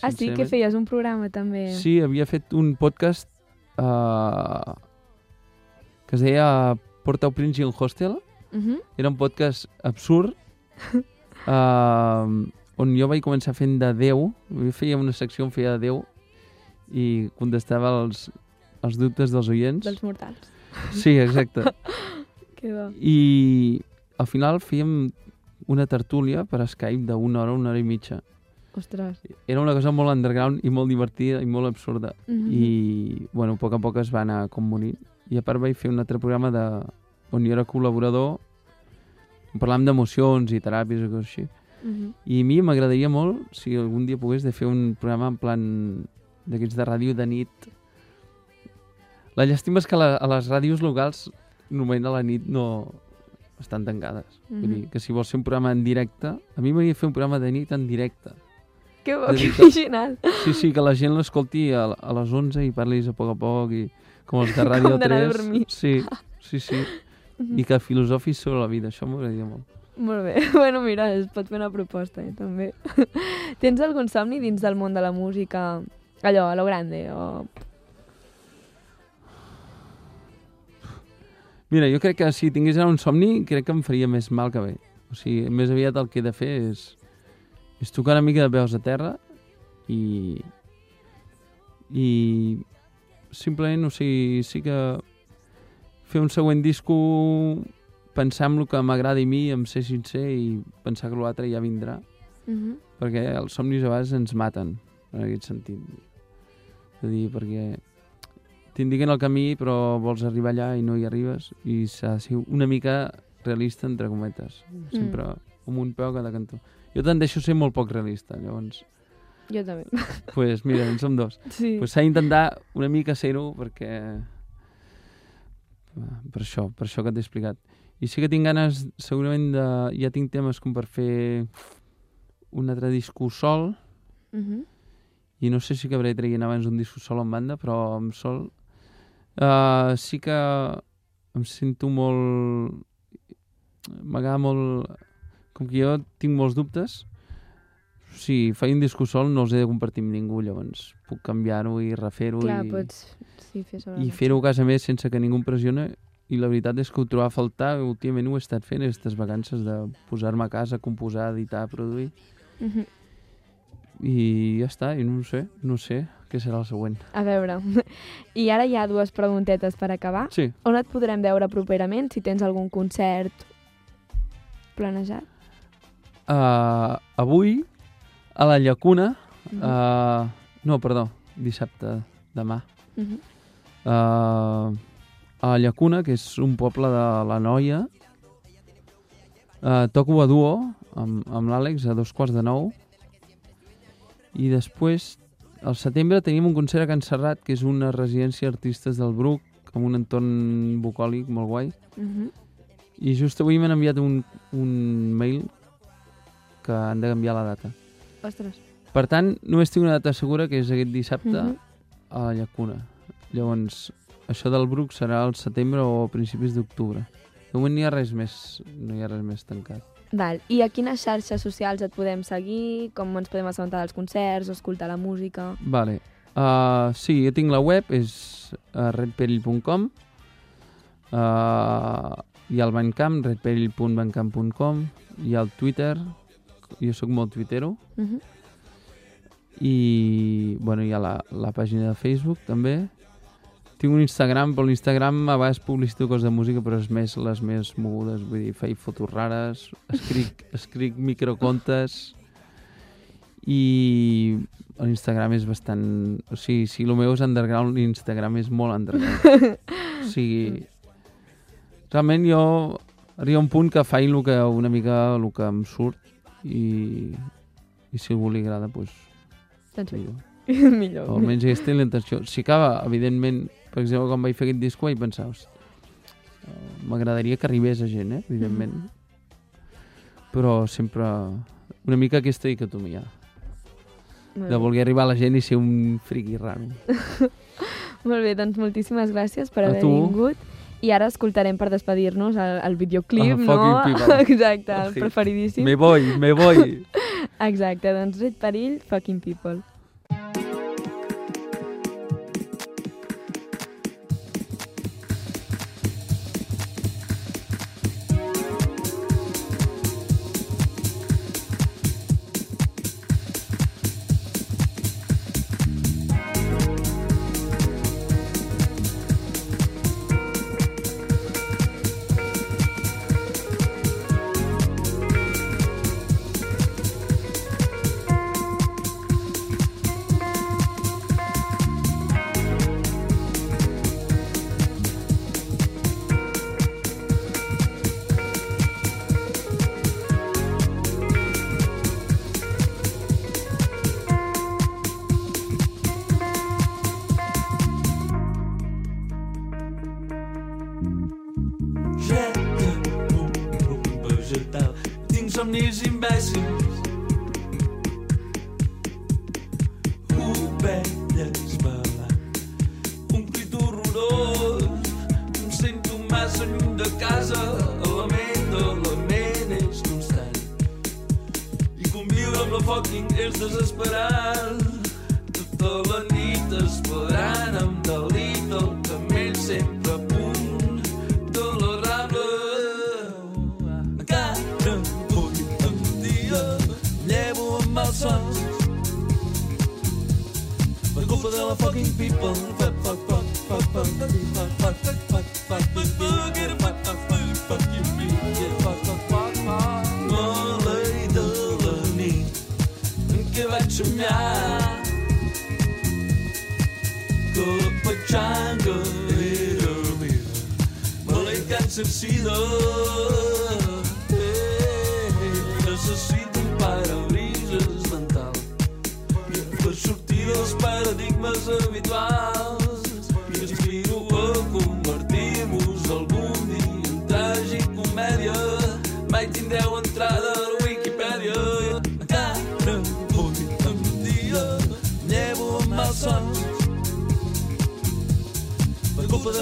Ah, 0.00 0.10
sí? 0.10 0.30
Que 0.30 0.34
sincerament. 0.34 0.50
feies 0.50 0.74
un 0.78 0.86
programa 0.88 1.28
també? 1.30 1.68
Sí, 1.78 2.00
havia 2.02 2.26
fet 2.26 2.54
un 2.56 2.72
podcast 2.78 3.28
uh, 3.78 4.74
que 6.10 6.18
es 6.18 6.24
deia 6.24 6.76
Porta 7.04 7.30
Prince 7.30 7.62
in 7.62 7.72
Hostel. 7.76 8.18
Mhm. 8.52 8.80
Era 8.98 9.08
un 9.08 9.16
podcast 9.16 9.66
absurd 9.84 10.34
uh, 11.46 12.26
on 12.82 12.96
jo 12.98 13.06
vaig 13.06 13.22
començar 13.22 13.54
fent 13.54 13.78
de 13.78 13.92
Déu. 13.94 14.30
Jo 14.50 14.72
feia 14.74 14.98
una 14.98 15.14
secció 15.14 15.46
on 15.46 15.54
feia 15.54 15.76
de 15.76 15.86
Déu 15.86 16.02
i 16.90 17.30
contestava 17.38 17.92
els, 18.02 18.30
els 18.82 18.98
dubtes 18.98 19.30
dels 19.30 19.50
oients. 19.52 19.86
Dels 19.86 20.02
mortals. 20.02 20.50
Sí, 20.94 21.18
exacte. 21.18 21.70
Que. 22.60 22.72
I 23.00 23.80
al 24.20 24.28
final 24.28 24.60
fèiem 24.60 25.10
una 25.70 25.86
tertúlia 25.86 26.44
per 26.44 26.66
Skype 26.68 27.06
d'una 27.08 27.42
hora, 27.42 27.54
una 27.56 27.70
hora 27.70 27.80
i 27.80 27.86
mitja. 27.86 28.20
Ostres. 28.76 29.18
Era 29.48 29.60
una 29.60 29.74
cosa 29.74 29.90
molt 29.90 30.12
underground 30.12 30.60
i 30.64 30.70
molt 30.70 30.88
divertida 30.88 31.40
i 31.42 31.46
molt 31.46 31.66
absurda. 31.66 32.14
Mhm. 32.26 32.50
I, 32.52 33.28
bueno, 33.32 33.54
a 33.54 33.56
poc 33.56 33.72
a 33.74 33.78
poc 33.78 33.96
es 33.96 34.12
va 34.14 34.22
anar 34.22 34.48
com 34.48 34.68
morint. 34.68 34.98
I 35.30 35.38
a 35.38 35.42
part 35.42 35.60
vaig 35.60 35.76
fer 35.76 35.90
un 35.90 35.98
altre 35.98 36.18
programa 36.18 36.50
de, 36.50 36.64
on 37.32 37.44
jo 37.44 37.52
era 37.52 37.64
col·laborador, 37.64 38.38
parlàvem 39.58 39.86
d'emocions 39.86 40.52
i 40.52 40.60
teràpies 40.60 41.02
i 41.02 41.10
coses 41.10 41.26
així. 41.26 41.48
Mhm. 41.82 42.12
I 42.26 42.40
a 42.40 42.44
mi 42.44 42.60
m'agradaria 42.62 43.08
molt, 43.08 43.42
si 43.52 43.74
algun 43.76 44.06
dia 44.06 44.18
pogués, 44.18 44.42
de 44.42 44.52
fer 44.52 44.68
un 44.68 44.96
programa 45.00 45.28
en 45.28 45.36
plan 45.36 46.06
d'aquests 46.46 46.76
de 46.76 46.84
ràdio 46.84 47.14
de 47.14 47.26
nit. 47.26 47.70
La 49.36 49.46
llàstima 49.46 49.78
és 49.78 49.86
que 49.86 49.96
la, 49.96 50.16
a 50.16 50.26
les 50.26 50.48
ràdios 50.48 50.82
locals 50.82 51.30
normalment 51.70 52.06
a 52.06 52.10
la 52.18 52.22
nit 52.22 52.44
no 52.46 52.92
estan 53.60 53.84
tancades. 53.84 54.40
Vull 54.48 54.62
Mhm. 54.68 54.74
dir, 54.74 54.88
que 54.90 55.00
si 55.00 55.12
vols 55.12 55.30
fer 55.30 55.38
un 55.38 55.44
programa 55.44 55.72
en 55.72 55.84
directe... 55.84 56.28
A 56.28 56.60
mi 56.60 56.72
m'agradaria 56.72 56.94
fer 56.94 57.06
un 57.08 57.12
programa 57.12 57.38
de 57.38 57.50
nit 57.52 57.72
en 57.72 57.86
directe. 57.86 58.30
Que 59.04 59.16
bo, 59.16 59.26
que 59.26 59.32
original. 59.62 60.18
Sí, 60.44 60.52
sí, 60.52 60.72
que 60.72 60.80
la 60.80 60.94
gent 60.94 61.14
l'escolti 61.16 61.70
a, 61.72 61.84
a 61.92 62.12
les 62.12 62.32
11 62.32 62.64
i 62.64 62.70
parlis 62.72 63.08
a 63.08 63.12
poc 63.16 63.30
a 63.30 63.34
poc 63.34 63.72
i 63.72 63.90
com 64.26 64.42
els 64.42 64.54
de 64.56 64.64
Ràdio 64.68 64.90
Com 64.96 64.98
d'anar 65.00 65.16
a 65.24 65.28
3. 65.28 65.36
dormir. 65.36 65.64
Sí, 65.68 66.02
sí, 66.40 66.60
sí. 66.60 66.80
I 67.56 67.64
que 67.64 67.78
filosofis 67.80 68.36
sobre 68.38 68.60
la 68.60 68.66
vida, 68.68 68.88
això 68.88 69.06
m'agradaria 69.08 69.44
molt. 69.48 69.64
Molt 69.96 70.24
bé. 70.24 70.34
Bueno, 70.54 70.80
mira, 70.82 71.12
es 71.12 71.26
pot 71.28 71.46
fer 71.48 71.56
una 71.56 71.70
proposta, 71.70 72.20
eh, 72.22 72.32
també. 72.36 72.72
Tens 73.60 73.80
algun 73.80 74.08
somni 74.08 74.38
dins 74.40 74.60
del 74.60 74.76
món 74.76 74.92
de 74.94 75.00
la 75.00 75.12
música? 75.12 75.80
Allò, 76.22 76.48
a 76.50 76.54
lo 76.56 76.64
grande, 76.64 77.10
o... 77.12 77.46
Mira, 81.70 81.86
jo 81.86 82.00
crec 82.02 82.18
que 82.18 82.32
si 82.34 82.50
tingués 82.50 82.78
ara 82.78 82.90
un 82.90 82.98
somni, 82.98 83.44
crec 83.46 83.68
que 83.68 83.74
em 83.74 83.82
faria 83.86 84.08
més 84.10 84.30
mal 84.34 84.50
que 84.50 84.62
bé. 84.64 84.72
O 85.10 85.18
sigui, 85.18 85.50
més 85.50 85.70
aviat 85.70 85.96
el 86.00 86.08
que 86.10 86.18
he 86.18 86.26
de 86.26 86.32
fer 86.34 86.50
és, 86.70 86.82
és 87.82 87.94
tocar 87.94 88.16
una 88.18 88.26
mica 88.26 88.42
de 88.42 88.50
peus 88.50 88.74
a 88.74 88.80
terra 88.82 89.14
i, 89.90 90.40
i 91.94 92.08
simplement, 93.30 93.86
o 93.86 93.90
sigui, 93.94 94.42
sí 94.46 94.62
que 94.66 94.76
fer 96.10 96.22
un 96.22 96.30
següent 96.30 96.62
disco 96.62 96.96
pensar 98.14 98.50
en 98.50 98.58
el 98.58 98.66
que 98.66 98.82
m'agrada 98.82 99.22
a 99.22 99.26
mi, 99.26 99.48
em 99.54 99.62
ser 99.70 99.84
sincer 99.86 100.26
i 100.34 100.58
pensar 100.82 101.10
que 101.10 101.18
l'altre 101.18 101.50
ja 101.50 101.62
vindrà, 101.62 102.00
Uh 102.50 102.56
-huh. 102.56 102.76
perquè 102.98 103.36
els 103.36 103.52
somnis 103.52 103.84
a 103.84 103.88
vegades 103.88 104.12
ens 104.12 104.34
maten, 104.34 104.78
en 105.12 105.22
aquest 105.22 105.44
sentit. 105.44 105.78
És 106.96 107.04
a 107.04 107.06
dir, 107.06 107.30
perquè 107.30 107.78
t'indiquen 108.80 109.12
el 109.12 109.20
camí 109.20 109.52
però 109.60 109.98
vols 110.00 110.24
arribar 110.24 110.54
allà 110.54 110.72
i 110.80 110.84
no 110.84 110.96
hi 110.96 111.04
arribes 111.04 111.52
i 111.68 111.84
s'ha 111.86 112.16
de 112.16 112.24
ser 112.24 112.40
una 112.40 112.66
mica 112.66 113.12
realista 113.44 113.86
entre 113.86 114.08
cometes. 114.08 114.64
Sempre 114.90 115.34
amb 115.68 115.78
un 115.78 115.92
peu 115.94 116.08
a 116.08 116.14
cada 116.16 116.32
cantó. 116.32 116.58
Jo 116.94 117.04
tendeixo 117.06 117.38
a 117.40 117.44
ser 117.44 117.54
molt 117.54 117.76
poc 117.76 117.92
realista 117.92 118.40
llavors, 118.40 118.82
Jo 119.50 119.64
també. 119.66 119.84
pues, 120.34 120.64
mira, 120.64 120.86
en 120.86 120.98
som 120.98 121.16
dos. 121.16 121.40
Sí. 121.50 121.76
pues 121.78 121.92
s'ha 121.92 122.04
d'intentar 122.04 122.60
una 122.78 122.88
mica 122.88 123.16
ser-ho 123.18 123.50
perquè 123.58 123.90
per 126.30 126.42
això, 126.44 126.68
per 126.70 126.86
això 126.86 127.04
que 127.04 127.12
t'he 127.12 127.22
explicat. 127.22 127.58
I 128.00 128.08
sí 128.08 128.22
que 128.22 128.30
tinc 128.32 128.46
ganes 128.46 128.86
segurament 129.02 129.50
de... 129.52 129.66
ja 129.98 130.12
tinc 130.14 130.30
temes 130.32 130.62
com 130.62 130.74
per 130.76 130.86
fer 130.86 131.46
un 132.50 132.70
altre 132.70 132.90
disco 132.90 133.30
sol. 133.30 133.74
Uh 134.32 134.38
-huh. 134.38 134.64
i 135.40 135.50
no 135.50 135.58
sé 135.58 135.74
si 135.74 135.88
acabaré 135.88 136.14
traient 136.14 136.42
abans 136.42 136.66
un 136.66 136.76
disco 136.76 137.00
sol 137.00 137.18
en 137.18 137.30
banda, 137.30 137.56
però 137.56 137.96
amb 137.96 138.12
sol 138.12 138.52
uh, 139.40 139.96
sí 139.96 140.20
que 140.22 140.36
em 141.36 141.44
sento 141.44 141.90
molt... 141.92 142.80
M'agrada 143.90 144.38
molt 144.38 144.90
com 145.56 145.68
que 145.68 145.80
jo 145.80 145.96
tinc 146.20 146.36
molts 146.36 146.54
dubtes, 146.56 147.00
si 148.16 148.52
faig 148.56 148.74
un 148.74 148.80
disco 148.80 149.06
sol 149.06 149.30
no 149.32 149.44
els 149.46 149.54
he 149.54 149.62
de 149.62 149.68
compartir 149.68 150.02
amb 150.04 150.14
ningú, 150.14 150.40
llavors 150.42 150.90
puc 151.08 151.20
canviar-ho 151.26 151.78
i 151.82 151.92
refer-ho 151.98 152.42
i, 152.42 152.54
pots 152.70 153.02
sí, 153.50 153.62
fer 153.66 153.80
i 154.02 154.10
fer-ho 154.14 154.38
a 154.40 154.46
casa 154.48 154.66
més 154.66 154.86
sense 154.86 155.10
que 155.10 155.20
ningú 155.22 155.40
em 155.40 155.44
pressiona 155.46 155.88
i 156.30 156.38
la 156.38 156.50
veritat 156.50 156.78
és 156.78 156.90
que 156.90 157.02
ho 157.02 157.08
trobava 157.10 157.30
a 157.30 157.34
faltar, 157.34 157.72
últimament 157.82 158.30
ho 158.30 158.38
he 158.38 158.42
estat 158.42 158.66
fent 158.66 158.84
aquestes 158.86 159.16
vacances 159.18 159.64
de 159.66 159.76
posar-me 160.10 160.46
a 160.46 160.52
casa, 160.52 160.78
composar, 160.78 161.32
editar, 161.34 161.66
produir. 161.68 162.10
Mhm. 162.60 162.86
i 164.00 164.60
ja 164.60 164.66
està, 164.68 164.94
i 164.96 165.04
no 165.04 165.22
sé, 165.24 165.46
no 165.62 165.76
sé 165.76 166.06
què 166.30 166.38
serà 166.40 166.58
el 166.60 166.64
següent. 166.68 166.96
A 167.14 167.22
veure, 167.26 167.58
i 168.34 168.48
ara 168.50 168.64
hi 168.66 168.76
ha 168.76 168.86
dues 168.86 169.10
preguntetes 169.12 169.76
per 169.76 169.90
acabar. 169.90 170.28
Sí, 170.30 170.52
On 170.64 170.76
et 170.76 170.86
podrem 170.88 171.22
veure 171.22 171.48
properament, 171.48 172.12
si 172.12 172.20
tens 172.22 172.42
algun 172.42 172.68
concert 172.70 173.46
planejat? 174.76 175.24
uh, 176.30 176.94
avui 177.18 177.64
a 178.34 178.44
la 178.46 178.58
Llacuna, 178.58 179.16
Mhm. 179.50 179.62
uh, 179.64 180.28
no, 180.64 180.78
perdó, 180.78 181.08
dissabte, 181.34 182.02
demà, 182.36 182.60
Mhm. 182.96 183.18
uh, 183.84 184.70
a 185.40 185.46
la 185.50 185.58
Llacuna, 185.58 186.02
que 186.04 186.12
és 186.12 186.38
un 186.38 186.56
poble 186.56 186.86
de 186.86 187.24
la 187.26 187.40
Noia. 187.40 187.86
Uh, 189.62 189.88
toco 189.92 190.22
a 190.22 190.26
duo 190.26 190.74
amb, 190.96 191.26
amb 191.28 191.48
l'Àlex 191.50 191.84
a 191.90 191.94
dos 191.94 192.12
quarts 192.12 192.32
de 192.34 192.42
nou. 192.42 192.72
I 194.34 194.48
després, 194.48 195.18
al 195.62 195.76
setembre, 195.76 196.20
tenim 196.22 196.46
un 196.46 196.54
concert 196.54 196.84
a 196.84 196.86
Can 196.88 197.02
Serrat, 197.02 197.40
que 197.44 197.52
és 197.52 197.62
una 197.66 197.90
residència 197.92 198.50
d'artistes 198.50 198.96
del 199.00 199.12
Bruc, 199.16 199.42
amb 199.74 199.86
un 199.86 199.94
entorn 199.98 200.80
bucòlic 200.82 201.28
molt 201.28 201.48
guai. 201.48 201.72
Mhm. 201.96 202.30
I 203.00 203.14
just 203.16 203.40
avui 203.40 203.58
m'han 203.58 203.72
enviat 203.72 203.98
un, 203.98 204.24
un 204.52 205.12
mail 205.16 205.44
que 206.62 206.72
han 206.72 207.00
de 207.00 207.08
canviar 207.08 207.34
la 207.34 207.44
data. 207.44 207.70
Ostres. 208.22 208.58
Per 208.92 209.06
tant, 209.06 209.36
només 209.42 209.70
tinc 209.70 209.84
una 209.84 209.92
data 209.96 210.12
segura, 210.12 210.48
que 210.48 210.58
és 210.58 210.70
aquest 210.70 210.90
dissabte, 210.90 211.30
Mhm. 211.30 211.56
a 212.10 212.18
la 212.26 212.34
llacuna. 212.34 212.86
Llavors, 213.32 213.92
això 214.28 214.50
del 214.50 214.66
Bruc 214.66 214.90
serà 214.92 215.22
al 215.24 215.34
setembre 215.34 215.80
o 215.80 216.04
a 216.04 216.08
principis 216.08 216.54
d'octubre. 216.54 217.06
De 217.52 217.58
moment 217.58 217.74
no 217.74 217.80
hi 217.80 217.84
ha 217.84 217.90
res 217.90 218.12
més, 218.14 218.34
no 218.78 218.94
hi 218.94 219.02
ha 219.02 219.08
res 219.10 219.22
més 219.26 219.42
tancat. 219.44 219.82
Val. 220.12 220.40
I 220.50 220.60
a 220.62 220.68
quines 220.68 221.02
xarxes 221.04 221.42
socials 221.42 221.82
et 221.82 221.92
podem 221.94 222.22
seguir? 222.26 222.90
Com 222.94 223.12
ens 223.18 223.28
podem 223.30 223.46
assabentar 223.46 223.80
dels 223.84 223.94
concerts 223.94 224.48
o 224.48 224.52
escoltar 224.56 224.88
la 224.90 224.96
música? 224.98 225.52
Vale. 225.62 226.00
Uh, 226.34 226.90
sí, 226.94 227.24
jo 227.24 227.32
tinc 227.34 227.50
la 227.50 227.58
web, 227.60 227.84
és 227.94 228.52
uh, 228.54 228.90
redperill.com 228.94 229.88
uh, 231.12 231.18
ha 231.18 232.64
el 232.66 232.72
Bandcamp, 232.74 233.20
redperill.bandcamp.com 233.26 234.84
ha 235.34 235.40
el 235.42 235.50
Twitter, 235.58 235.96
jo 236.80 236.92
sóc 236.94 237.10
molt 237.10 237.32
twittero, 237.34 237.76
Mhm. 237.96 238.20
i 239.60 240.56
bueno, 240.60 240.82
hi 240.82 240.92
ha 240.92 240.98
la, 240.98 241.24
la 241.30 241.50
pàgina 241.52 241.88
de 241.90 241.94
Facebook 241.94 242.38
també 242.46 242.88
tinc 243.80 243.94
un 243.96 244.02
Instagram, 244.04 244.52
però 244.54 244.66
l'Instagram 244.68 245.22
a 245.32 245.38
vegades 245.40 245.60
publicito 245.64 246.08
coses 246.08 246.26
de 246.26 246.32
música 246.34 246.60
però 246.64 246.76
és 246.80 246.90
més 246.92 247.16
les 247.16 247.40
més 247.40 247.72
mogudes, 247.80 248.20
vull 248.28 248.44
dir, 248.44 248.54
faig 248.56 248.76
fotos 248.76 249.08
rares 249.12 249.68
escric, 249.94 250.44
escric 250.58 250.98
microcontes 251.00 252.14
i 253.48 254.36
l'Instagram 254.80 255.32
és 255.36 255.46
bastant 255.48 255.82
o 256.28 256.36
sigui, 256.36 256.68
si 256.68 256.84
el 256.84 256.94
meu 256.98 257.14
és 257.16 257.24
underground 257.24 257.76
l'Instagram 257.76 258.36
és 258.40 258.52
molt 258.52 258.76
underground 258.76 259.60
o 260.04 260.08
sigui 260.12 260.66
realment 261.90 262.28
jo 262.28 262.42
arriba 263.20 263.40
un 263.40 263.48
punt 263.52 263.72
que 263.72 263.84
faig 263.84 264.08
el 264.10 264.20
que 264.24 264.36
una 264.44 264.72
mica 264.72 265.02
el 265.16 265.30
que 265.36 265.48
em 265.48 265.64
surt 265.64 266.44
i, 266.44 267.12
i 267.92 268.00
si 268.00 268.12
algú 268.12 268.28
li 268.32 268.44
agrada 268.44 268.68
doncs 268.68 268.92
Doncs 269.76 269.92
bé, 269.92 270.00
millor 270.00 270.28
millor. 270.82 271.08
o 271.08 271.16
almenys 271.18 271.44
aquesta 271.46 271.70
és 271.70 271.78
la 271.78 271.84
intenció. 271.86 272.20
Si 272.26 272.42
acaba, 272.44 272.80
evidentment, 272.86 273.44
per 273.70 273.82
exemple, 273.82 274.08
quan 274.08 274.22
vaig 274.22 274.36
fer 274.36 274.48
aquest 274.48 274.60
disco 274.60 274.86
vaig 274.86 274.98
pensar, 274.98 275.26
"Hosti, 275.26 275.46
eh, 276.46 276.86
m'agradaria 276.88 277.36
que 277.36 277.46
arribés 277.46 277.82
a 277.82 277.86
gent, 277.86 278.12
eh? 278.12 278.22
evidentment. 278.28 278.90
Però 280.32 280.66
sempre 280.66 281.04
una 281.86 281.96
mica 281.96 282.18
aquesta 282.18 282.48
dicotomia, 282.48 283.02
de 284.34 284.56
voler 284.56 284.82
arribar 284.82 285.04
a 285.04 285.08
la 285.08 285.16
gent 285.16 285.34
i 285.36 285.40
ser 285.40 285.56
un 285.58 286.00
friqui 286.04 286.36
raro. 286.36 286.68
Molt 288.04 288.22
bé, 288.24 288.34
doncs 288.34 288.56
moltíssimes 288.56 289.10
gràcies 289.12 289.50
per 289.50 289.64
A 289.64 289.68
haver 289.68 289.80
tu. 289.82 289.90
vingut. 289.90 290.36
I 290.80 290.92
ara 290.96 291.10
escoltarem 291.10 291.58
per 291.60 291.68
despedir-nos 291.68 292.36
el, 292.40 292.60
el 292.64 292.76
videoclip, 292.80 293.34
El 293.36 293.44
no? 293.44 293.82
Exacte, 294.24 294.72
el 294.72 294.94
preferidíssim. 294.94 295.64
Me 295.64 295.74
voy, 295.74 296.16
me 296.16 296.32
voy. 296.32 296.86
Exacte, 297.50 297.92
doncs 297.92 298.18
Red 298.20 298.38
Perill, 298.40 298.80
Fucking 298.80 299.20
People. 299.20 299.60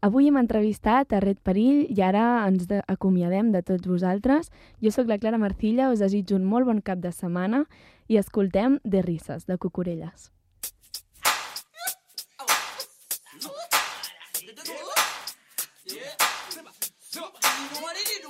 Avui 0.00 0.28
hem 0.28 0.36
entrevistat 0.40 1.12
a 1.12 1.20
Red 1.20 1.42
Perill 1.44 1.84
i 1.92 2.00
ara 2.00 2.46
ens 2.46 2.64
acomiadem 2.86 3.52
de 3.52 3.60
tots 3.60 3.84
vosaltres. 3.84 4.48
Jo 4.80 4.94
sóc 4.94 5.12
la 5.12 5.18
Clara 5.20 5.36
Marcilla, 5.36 5.90
us 5.92 6.00
desitjo 6.00 6.40
un 6.40 6.48
molt 6.48 6.64
bon 6.72 6.80
cap 6.80 7.04
de 7.04 7.12
setmana 7.12 7.66
i 8.08 8.16
escoltem 8.16 8.80
De 8.84 9.02
Risses, 9.02 9.44
de 9.44 9.58
Cucurelles. 9.58 10.37
What 17.58 17.96
did 17.96 18.08
you 18.08 18.22
do? 18.22 18.27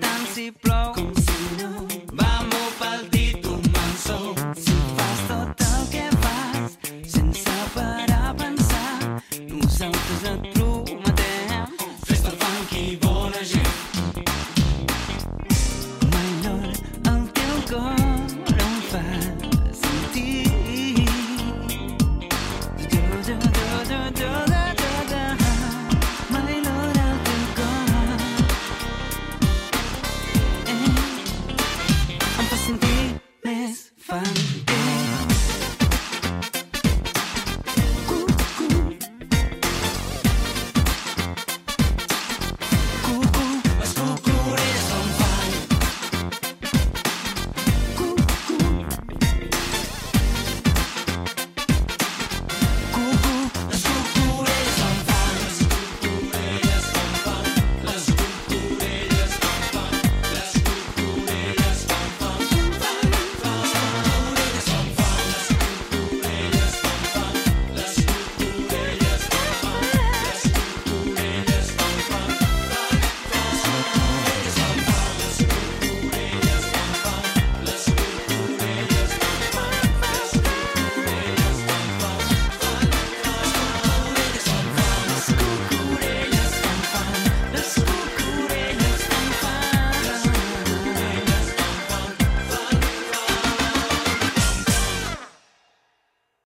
Dance 0.00 0.42
y 0.42 0.52
Flow. 0.52 1.21